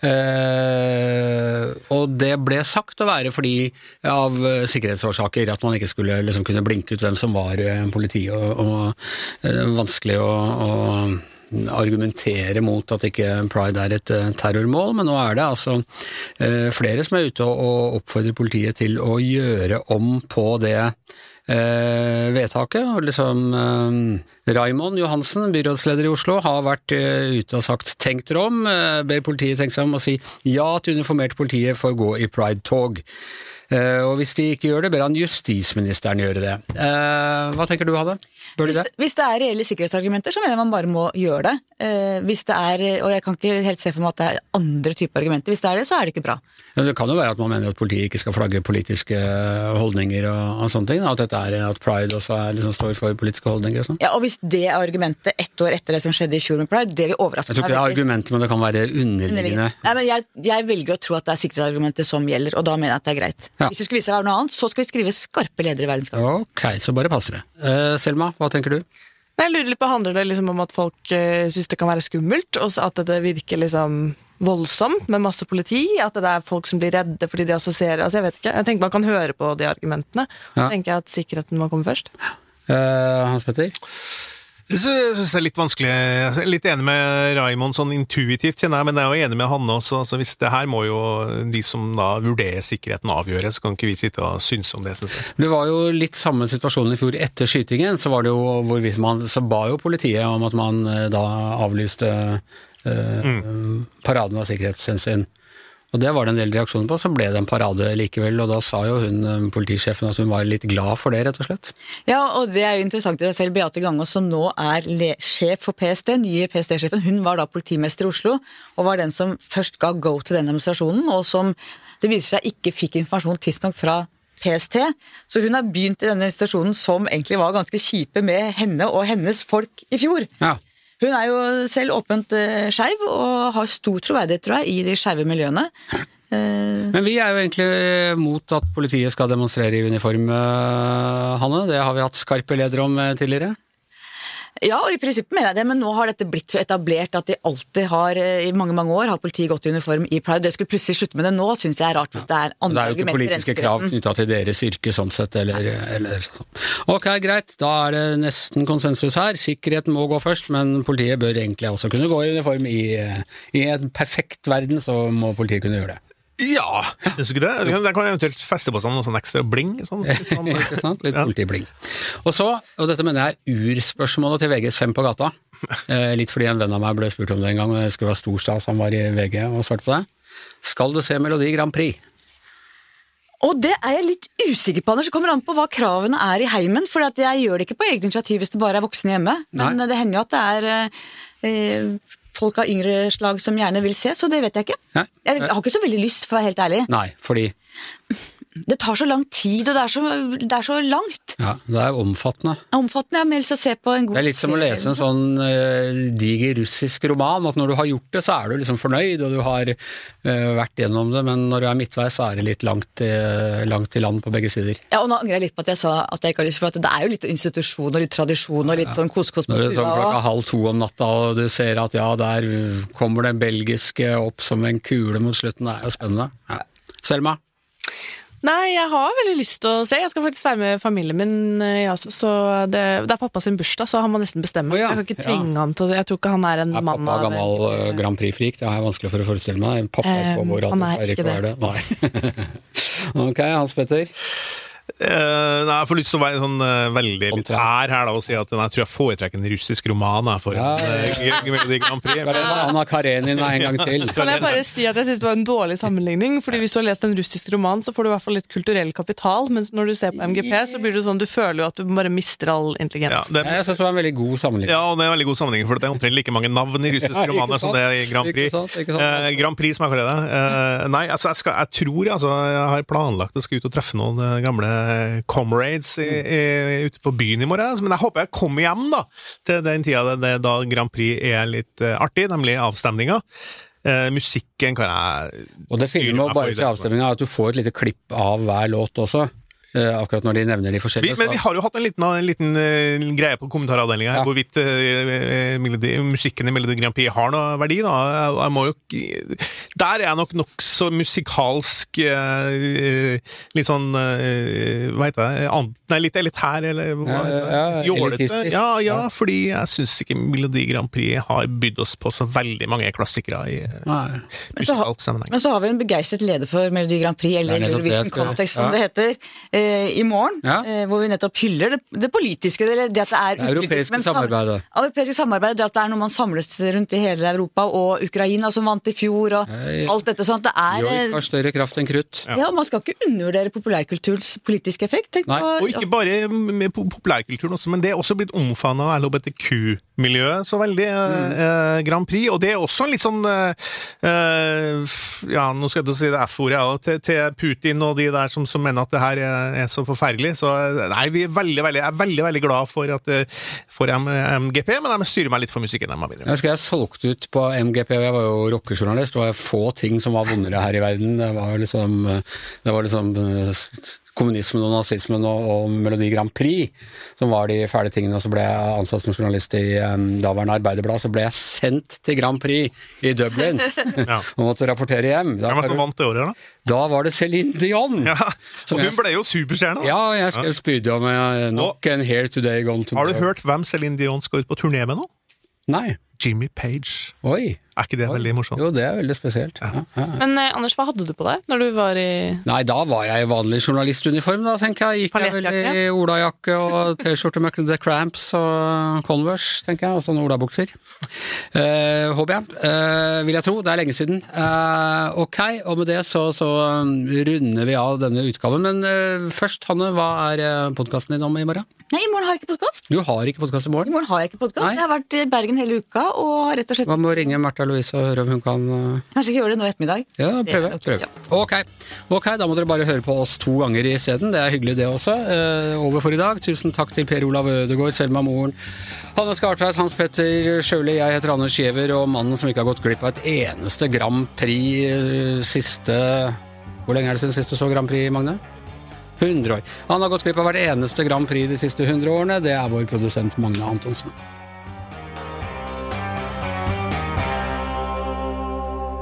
[0.00, 3.68] Eh, og det ble sagt å være fordi
[4.08, 4.38] av
[4.70, 8.64] sikkerhetsårsaker at man ikke skulle liksom kunne blinke ut hvem som var eh, politi, og,
[8.64, 9.44] og
[9.76, 10.30] vanskelig å
[11.50, 15.78] argumentere mot at ikke pride er et eh, terrormål, men nå er det altså
[16.38, 22.30] eh, flere som er ute og, oppfordrer politiet til å gjøre om på det eh,
[22.36, 22.86] vedtaket.
[22.86, 23.50] og liksom
[24.50, 28.64] Raimond Johansen, byrådsleder i Oslo, har vært ute og sagt 'tenk dere om',
[29.06, 32.30] ber politiet tenke seg om og si ja til uniformert politiet for å gå i
[32.30, 33.02] pride-tog.
[33.70, 36.56] Og hvis de ikke gjør det, ber han justisministeren gjøre det.
[36.74, 38.18] Hva tenker du, Hadde?
[38.58, 38.94] Bør de Hvis det?
[39.00, 41.56] hvis det er reelle sikkerhetsargumenter, så mener jeg man bare må gjøre det.
[41.80, 44.40] Eh, hvis det er, og jeg kan ikke helt se for meg at det er
[44.58, 45.52] andre typer argumenter.
[45.52, 46.36] Hvis det er det, så er det ikke bra.
[46.76, 49.16] Men det kan jo være at man mener at politiet ikke skal flagge politiske
[49.80, 51.06] holdninger og, og sånne ting.
[51.06, 54.00] At er at pride også er, liksom, står for politiske holdninger og sånn.
[54.02, 56.70] Ja, Og hvis det er argumentet ett år etter det som skjedde i fjor med
[56.70, 57.56] Pride, det vil overraske meg.
[57.56, 59.68] Jeg tror ikke det er argumentet, men det kan være underliggende.
[59.84, 62.76] Nei, men jeg, jeg velger å tro at det er sikkerhetsargumentet som gjelder, og da
[62.80, 63.50] mener jeg at det er greit.
[63.60, 63.70] Ja.
[63.70, 65.88] Hvis det skulle vise seg å være noe annet, så skal vi skrive skarpe ledere
[65.88, 66.46] i verdenskampen.
[66.46, 67.42] Ok, så bare passer det.
[67.60, 68.80] Uh, Selma, hva tenker du?
[69.40, 72.04] Jeg lurer litt på, Handler det liksom om at folk uh, syns det kan være
[72.04, 74.02] skummelt, og at det virker liksom
[74.40, 75.84] voldsomt med masse politi?
[76.00, 78.68] At det er folk som blir redde fordi de assosierer altså Jeg vet ikke, jeg
[78.68, 80.26] tenker man kan høre på de argumentene.
[80.56, 80.68] Ja.
[80.68, 82.12] Tenker jeg at sikkerheten må komme først.
[82.68, 83.72] Uh, Hans Petter?
[84.70, 88.78] Jeg synes det er litt vanskelig Jeg er litt enig med Raymond sånn intuitivt, kjenner
[88.80, 90.04] jeg, men jeg er jo enig med Hanne også.
[90.06, 91.00] Så hvis det her må jo
[91.50, 94.94] de som da vurderer sikkerheten avgjøre, så kan ikke vi sitte og synse om det,
[95.00, 95.26] syns jeg.
[95.42, 99.00] Det var jo litt samme situasjonen i fjor etter skytingen, så var det jo hvorvidt
[99.02, 101.24] man Så ba jo politiet om at man eh, da
[101.66, 102.10] avlyste
[102.86, 103.30] eh,
[104.06, 105.26] paraden av sikkerhetshensyn.
[105.90, 108.52] Og det var det en del reaksjoner på, så ble det en parade likevel, og
[108.52, 111.48] da sa jo hun eh, politisjefen at hun var litt glad for det, rett og
[111.48, 111.72] slett.
[112.06, 113.56] Ja, og det er jo interessant i seg selv.
[113.56, 114.86] Beate Gangås, som nå er
[115.18, 118.36] sjef for PST, nye PST-sjefen, hun var da politimester i Oslo,
[118.76, 121.54] og var den som først ga go til den demonstrasjonen, og som
[122.00, 123.98] det viser seg ikke fikk informasjon tidsnok fra
[124.40, 124.78] PST.
[125.28, 129.04] Så hun har begynt i denne situasjonen som egentlig var ganske kjipe med henne og
[129.10, 130.24] hennes folk i fjor.
[130.40, 130.56] Ja.
[131.00, 134.96] Hun er jo selv åpent uh, skeiv, og har stor troverdighet, tror jeg, i de
[134.98, 135.68] skeive miljøene.
[136.30, 141.64] Eh, Men vi er jo egentlig mot at politiet skal demonstrere i uniform, eh, Hanne.
[141.66, 143.56] Det har vi hatt skarpe ledere om eh, tidligere.
[144.60, 147.30] Ja, og i prinsippet mener jeg det, men nå har dette blitt så etablert at
[147.30, 150.44] de alltid har, eh, i mange mange år, har politiet gått i uniform i Pride.
[150.44, 152.74] Det skulle plutselig slutte med det nå, syns jeg er rart hvis det er Og
[152.74, 156.50] Det er jo ikke politiske krav knytta til deres yrke sånn sett, eller, eller sånn.
[156.92, 159.40] Ok, greit, da er det nesten konsensus her.
[159.40, 162.68] Sikkerheten må gå først, men politiet bør egentlig også kunne gå i uniform.
[162.68, 162.84] I,
[163.56, 166.09] i en perfekt verden så må politiet kunne gjøre det.
[166.40, 166.82] Ja,
[167.16, 167.68] syns du ikke det?
[167.68, 169.76] Den kan eventuelt feste på seg noe sånn ekstra bling.
[169.88, 170.48] Sånn, litt sånn.
[170.54, 171.04] Ikke sant?
[171.04, 171.66] Litt politibling.
[172.24, 175.32] Og så, og dette mener jeg er urspørsmålet til VGs Fem på gata.
[175.92, 177.92] Eh, litt fordi en venn av meg ble spurt om det en gang, og det
[177.94, 180.04] skulle være stor stas, han var i VG og svarte på det.
[180.70, 181.98] Skal du se Melodi Grand Prix?
[183.46, 185.08] Og det er jeg litt usikker på, Anders.
[185.08, 186.84] Det kommer an på hva kravene er i heimen.
[186.90, 189.36] For at jeg gjør det ikke på eget initiativ hvis det bare er voksne hjemme.
[189.56, 189.86] Men Nei.
[189.88, 190.66] det hender jo at det er
[191.48, 194.80] eh, folk av yngre slag som gjerne vil se, så det vet jeg ikke.
[194.98, 195.06] Nei.
[195.28, 196.82] Jeg har ikke så veldig lyst, for å være helt ærlig.
[196.92, 197.46] Nei, fordi
[198.50, 200.00] Det tar så lang tid, og det er så,
[200.34, 201.34] det er så langt.
[201.38, 202.56] ja, det er omfattende.
[202.74, 203.36] Omfattende.
[203.38, 206.00] ja, å se på en god Det er litt som å lese en sånn uh,
[206.18, 209.36] diger russisk roman, at når du har gjort det, så er du liksom fornøyd, og
[209.36, 212.64] du har uh, vært gjennom det, men når du er midtveis, så er det litt
[212.66, 214.80] langt, uh, langt i land på begge sider.
[214.90, 216.62] Ja, og nå angrer jeg litt på at jeg sa at jeg ikke har lyst,
[216.64, 219.54] for at det er jo litt institusjon og litt tradisjon og litt sånn kos-kos på
[219.54, 222.50] Når det er sånn klokka halv to om natta, og du ser at ja, der
[222.98, 226.32] kommer den belgiske opp som en kule mot slutten, det er jo spennende.
[226.50, 226.64] Ja.
[226.98, 227.38] Selma?
[228.46, 229.98] Nei, jeg har veldig lyst til å se.
[230.00, 231.34] Jeg skal faktisk være med familien min.
[231.60, 232.30] eh, Ja, så,
[232.72, 234.72] det, det er pappa sin bursdag, så han må nesten bestemme.
[234.72, 235.26] Oh, ja, Jeg kan ikke ja.
[235.28, 238.16] tvinge han til Jeg tror ikke han er en Er mann pappa gammel eh, Grand
[238.20, 238.56] Prix-frik?
[238.62, 239.90] Det har jeg vanskelig for å forestille meg.
[239.92, 241.56] Pappa um, på vår han alder er pleier ikke ikke å være det.
[241.60, 243.28] Nei.
[243.28, 244.16] ok, Hans Petter.
[244.98, 248.14] Eh, nei, jeg får lyst til å være sånn uh, veldig litt elitær her da,
[248.16, 251.38] og si at jeg tror jeg foretrekker en russisk roman jeg, for Ja, en ja,
[251.44, 252.24] eh, Melodi Grand Prix.
[252.66, 254.06] Anna Karenina en gang til?
[254.16, 256.38] Kan jeg bare si at jeg synes det var en dårlig sammenligning?
[256.44, 258.48] Fordi Hvis du har lest en russisk roman, så får du i hvert fall litt
[258.52, 259.48] kulturell kapital.
[259.54, 261.84] Mens når du ser på MGP, så blir det sånn, du føler jo at du
[261.96, 263.30] bare mister all Ja, intelligens.
[263.34, 264.74] det, Jeg syns det var en veldig god sammenligning.
[264.74, 266.84] ja, og det er en veldig god sammenligning, for det er omtrent like mange navn
[266.88, 268.50] i russiske Ja, romaner som det er i Grand Prix.
[268.50, 269.06] Ikke sant, ikke sant.
[269.30, 270.40] Eh, Grand Prix, som jeg kaller det.
[270.40, 273.74] Eh, nei, altså, jeg, skal, jeg tror altså, jeg har planlagt å skal ut og
[273.74, 274.70] treffe noen gamle
[275.30, 276.42] comrades i, i,
[276.88, 277.80] ute på byen i morgen.
[277.84, 279.02] Men jeg håper jeg kommer hjem da,
[279.48, 283.20] til den tida det, det, da Grand Prix er litt eh, artig, nemlig avstemninga.
[283.80, 287.30] Eh, musikken kan jeg Og det fine med å bare se avstemninga, er at du
[287.30, 289.28] får et lite klipp av hver låt også.
[289.74, 291.18] Eh, akkurat når de nevner de Vi, forskjellige.
[291.20, 294.24] men vi har jo hatt en liten, en liten uh, greie på kommentaravdelinga her, Ja.
[294.26, 297.80] hvorvidt uh, melodi, musikken i Melodi Grand Prix har noe verdi.
[297.84, 297.94] Da.
[298.10, 298.74] Jeg, jeg må jo,
[299.80, 302.50] der er jeg nok nokså musikalsk uh,
[303.56, 305.70] Litt sånn Hva heter det?
[305.90, 307.50] Nei, litt elitær, eller hva Ja, heter det?
[307.54, 308.06] ja, Jålete.
[308.24, 308.52] elitistisk.
[308.54, 309.08] Ja, ja, Ja.
[309.12, 313.42] fordi jeg syns ikke Melodi Grand Prix har bydd oss på så veldig mange klassikere
[313.50, 314.20] i Nei.
[314.54, 315.30] Men så har- musikalsk sammenheng.
[315.30, 318.54] Men så har vi en begeistret leder for Melodi Grand Prix, eller er Eurovision Context
[318.58, 318.70] som ja.
[318.70, 319.14] det heter,
[319.60, 320.40] eh, i morgen.
[320.44, 320.58] Ja.
[320.64, 323.92] Eh, hvor vi nettopp hyller det, det politiske, Det, det at det er Det europeiske
[323.92, 324.56] upolitisk, sam- samarbeidet.
[324.82, 328.50] Europeiske samarbeid, det at det er noe man samles rundt i hele Europa, og Ukraina
[328.54, 329.84] som vant i fjor, og Nei.
[329.90, 330.42] alt dette sånn.
[330.44, 332.24] Det er Joik eh, har større kraft enn krutt.
[332.40, 335.10] Ja, man skal ikke undervurdere populærkulturens politiske effekt.
[335.18, 338.32] Tenk Nei, på, Og ikke bare med po- populærkulturen også, men det er også blitt
[338.36, 340.86] omfavna av LHBTQ-miljøet så veldig.
[340.90, 341.32] Mm.
[341.44, 343.54] Eh, Grand Prix, og det er også litt sånn eh,
[344.06, 347.82] eh, f- Ja, nå skal jeg til å si det F-ordet, ja, til, til Putin
[347.84, 350.34] og de der som, som mener at det her er, er så forferdelig.
[350.40, 353.40] Så eh, nei, vi er veldig, veldig, er veldig veldig glad for, at, eh,
[353.70, 355.90] for MGP, men de styrer meg litt for musikken.
[355.90, 359.16] Jeg Jeg husker jeg solgte ut på MGP, og jeg var jo rockejournalist.
[359.16, 361.16] Det var få ting som var vondere her i verden.
[361.20, 361.98] Det var liksom,
[362.64, 363.52] det var liksom eh,
[364.20, 366.70] kommunismen og nazismen og, og Melodi Grand Prix
[367.18, 368.14] som var de fæle tingene.
[368.18, 371.96] Og så ble jeg ansatt som journalist i um, daværende Arbeiderblad, så ble jeg sendt
[372.06, 372.70] til Grand Prix
[373.02, 373.58] i Dublin
[374.10, 374.20] Ja.
[374.36, 375.34] og måtte rapportere hjem.
[375.40, 376.50] Da, Hvem var det som vant det året, da?
[376.70, 377.98] da var det Céline Dion!
[378.06, 379.86] Ja, og og jeg- hun ble jo superstjerne.
[379.88, 381.08] Ja, jeg skrev spydig om
[381.56, 383.10] nok en Here Today Gone Tomorrow.
[383.12, 385.08] Har du hørt hvem Céline Dion skal ut på turné med nå?
[385.70, 385.96] Nei.
[386.20, 387.14] Jimmy Page.
[387.24, 387.56] Oi.
[387.80, 388.60] Er ikke det veldig morsomt?
[388.60, 389.60] Jo, det er veldig spesielt.
[389.62, 390.04] Ja, ja.
[390.20, 392.10] Men eh, Anders, hva hadde du på deg når du var i
[392.44, 395.06] Nei, da var jeg i vanlig journalistuniform, da, tenker jeg.
[395.06, 400.04] Gikk jeg vel i olajakke og T-skjorte med The Cramps og Converse, tenker jeg, og
[400.04, 400.74] sånne olabukser.
[401.56, 402.60] Eh, håper jeg.
[402.68, 403.56] Eh, vil jeg tro.
[403.64, 404.20] Det er lenge siden.
[404.28, 406.50] Eh, ok, og med det så, så
[406.84, 408.66] um, runder vi av denne utgaven.
[408.66, 411.64] Men eh, først, Hanne, hva er podkasten din om i morgen?
[411.90, 412.86] Nei, i morgen har jeg ikke podkast.
[412.86, 413.90] Du har ikke podkast i morgen?
[413.90, 414.06] I morgen.
[414.06, 414.66] har jeg ikke podkast.
[414.68, 417.38] Jeg har vært i Bergen hele uka og har rett og slett Man må ringe
[417.40, 420.04] Märtha Louise og høre om hun kan uh, Kanskje ikke gjøre det nå i ettermiddag.
[420.20, 420.72] Ja, prøve.
[420.84, 421.08] prøve.
[421.40, 421.62] Okay.
[421.62, 424.32] Ok, ok, da må dere bare høre på oss to ganger isteden.
[424.34, 425.14] Det er hyggelig, det også.
[425.14, 426.40] Eh, over for i dag.
[426.42, 428.54] Tusen takk til Per Olav Ødegaard, Selma Moren,
[429.16, 432.82] Hanne Skartveit, Hans Petter Sjøli, jeg heter Anders Giæver, og mannen som ikke har gått
[432.84, 435.98] glipp av et eneste Grand Prix eh, siste
[436.86, 438.38] Hvor lenge er det siden sist du så Grand Prix, Magne?
[439.20, 439.64] 100 år.
[439.90, 442.40] Han har gått glipp av hvert eneste Grand Prix de siste 100 årene.
[442.40, 444.14] Det er vår produsent Magne Antonsen.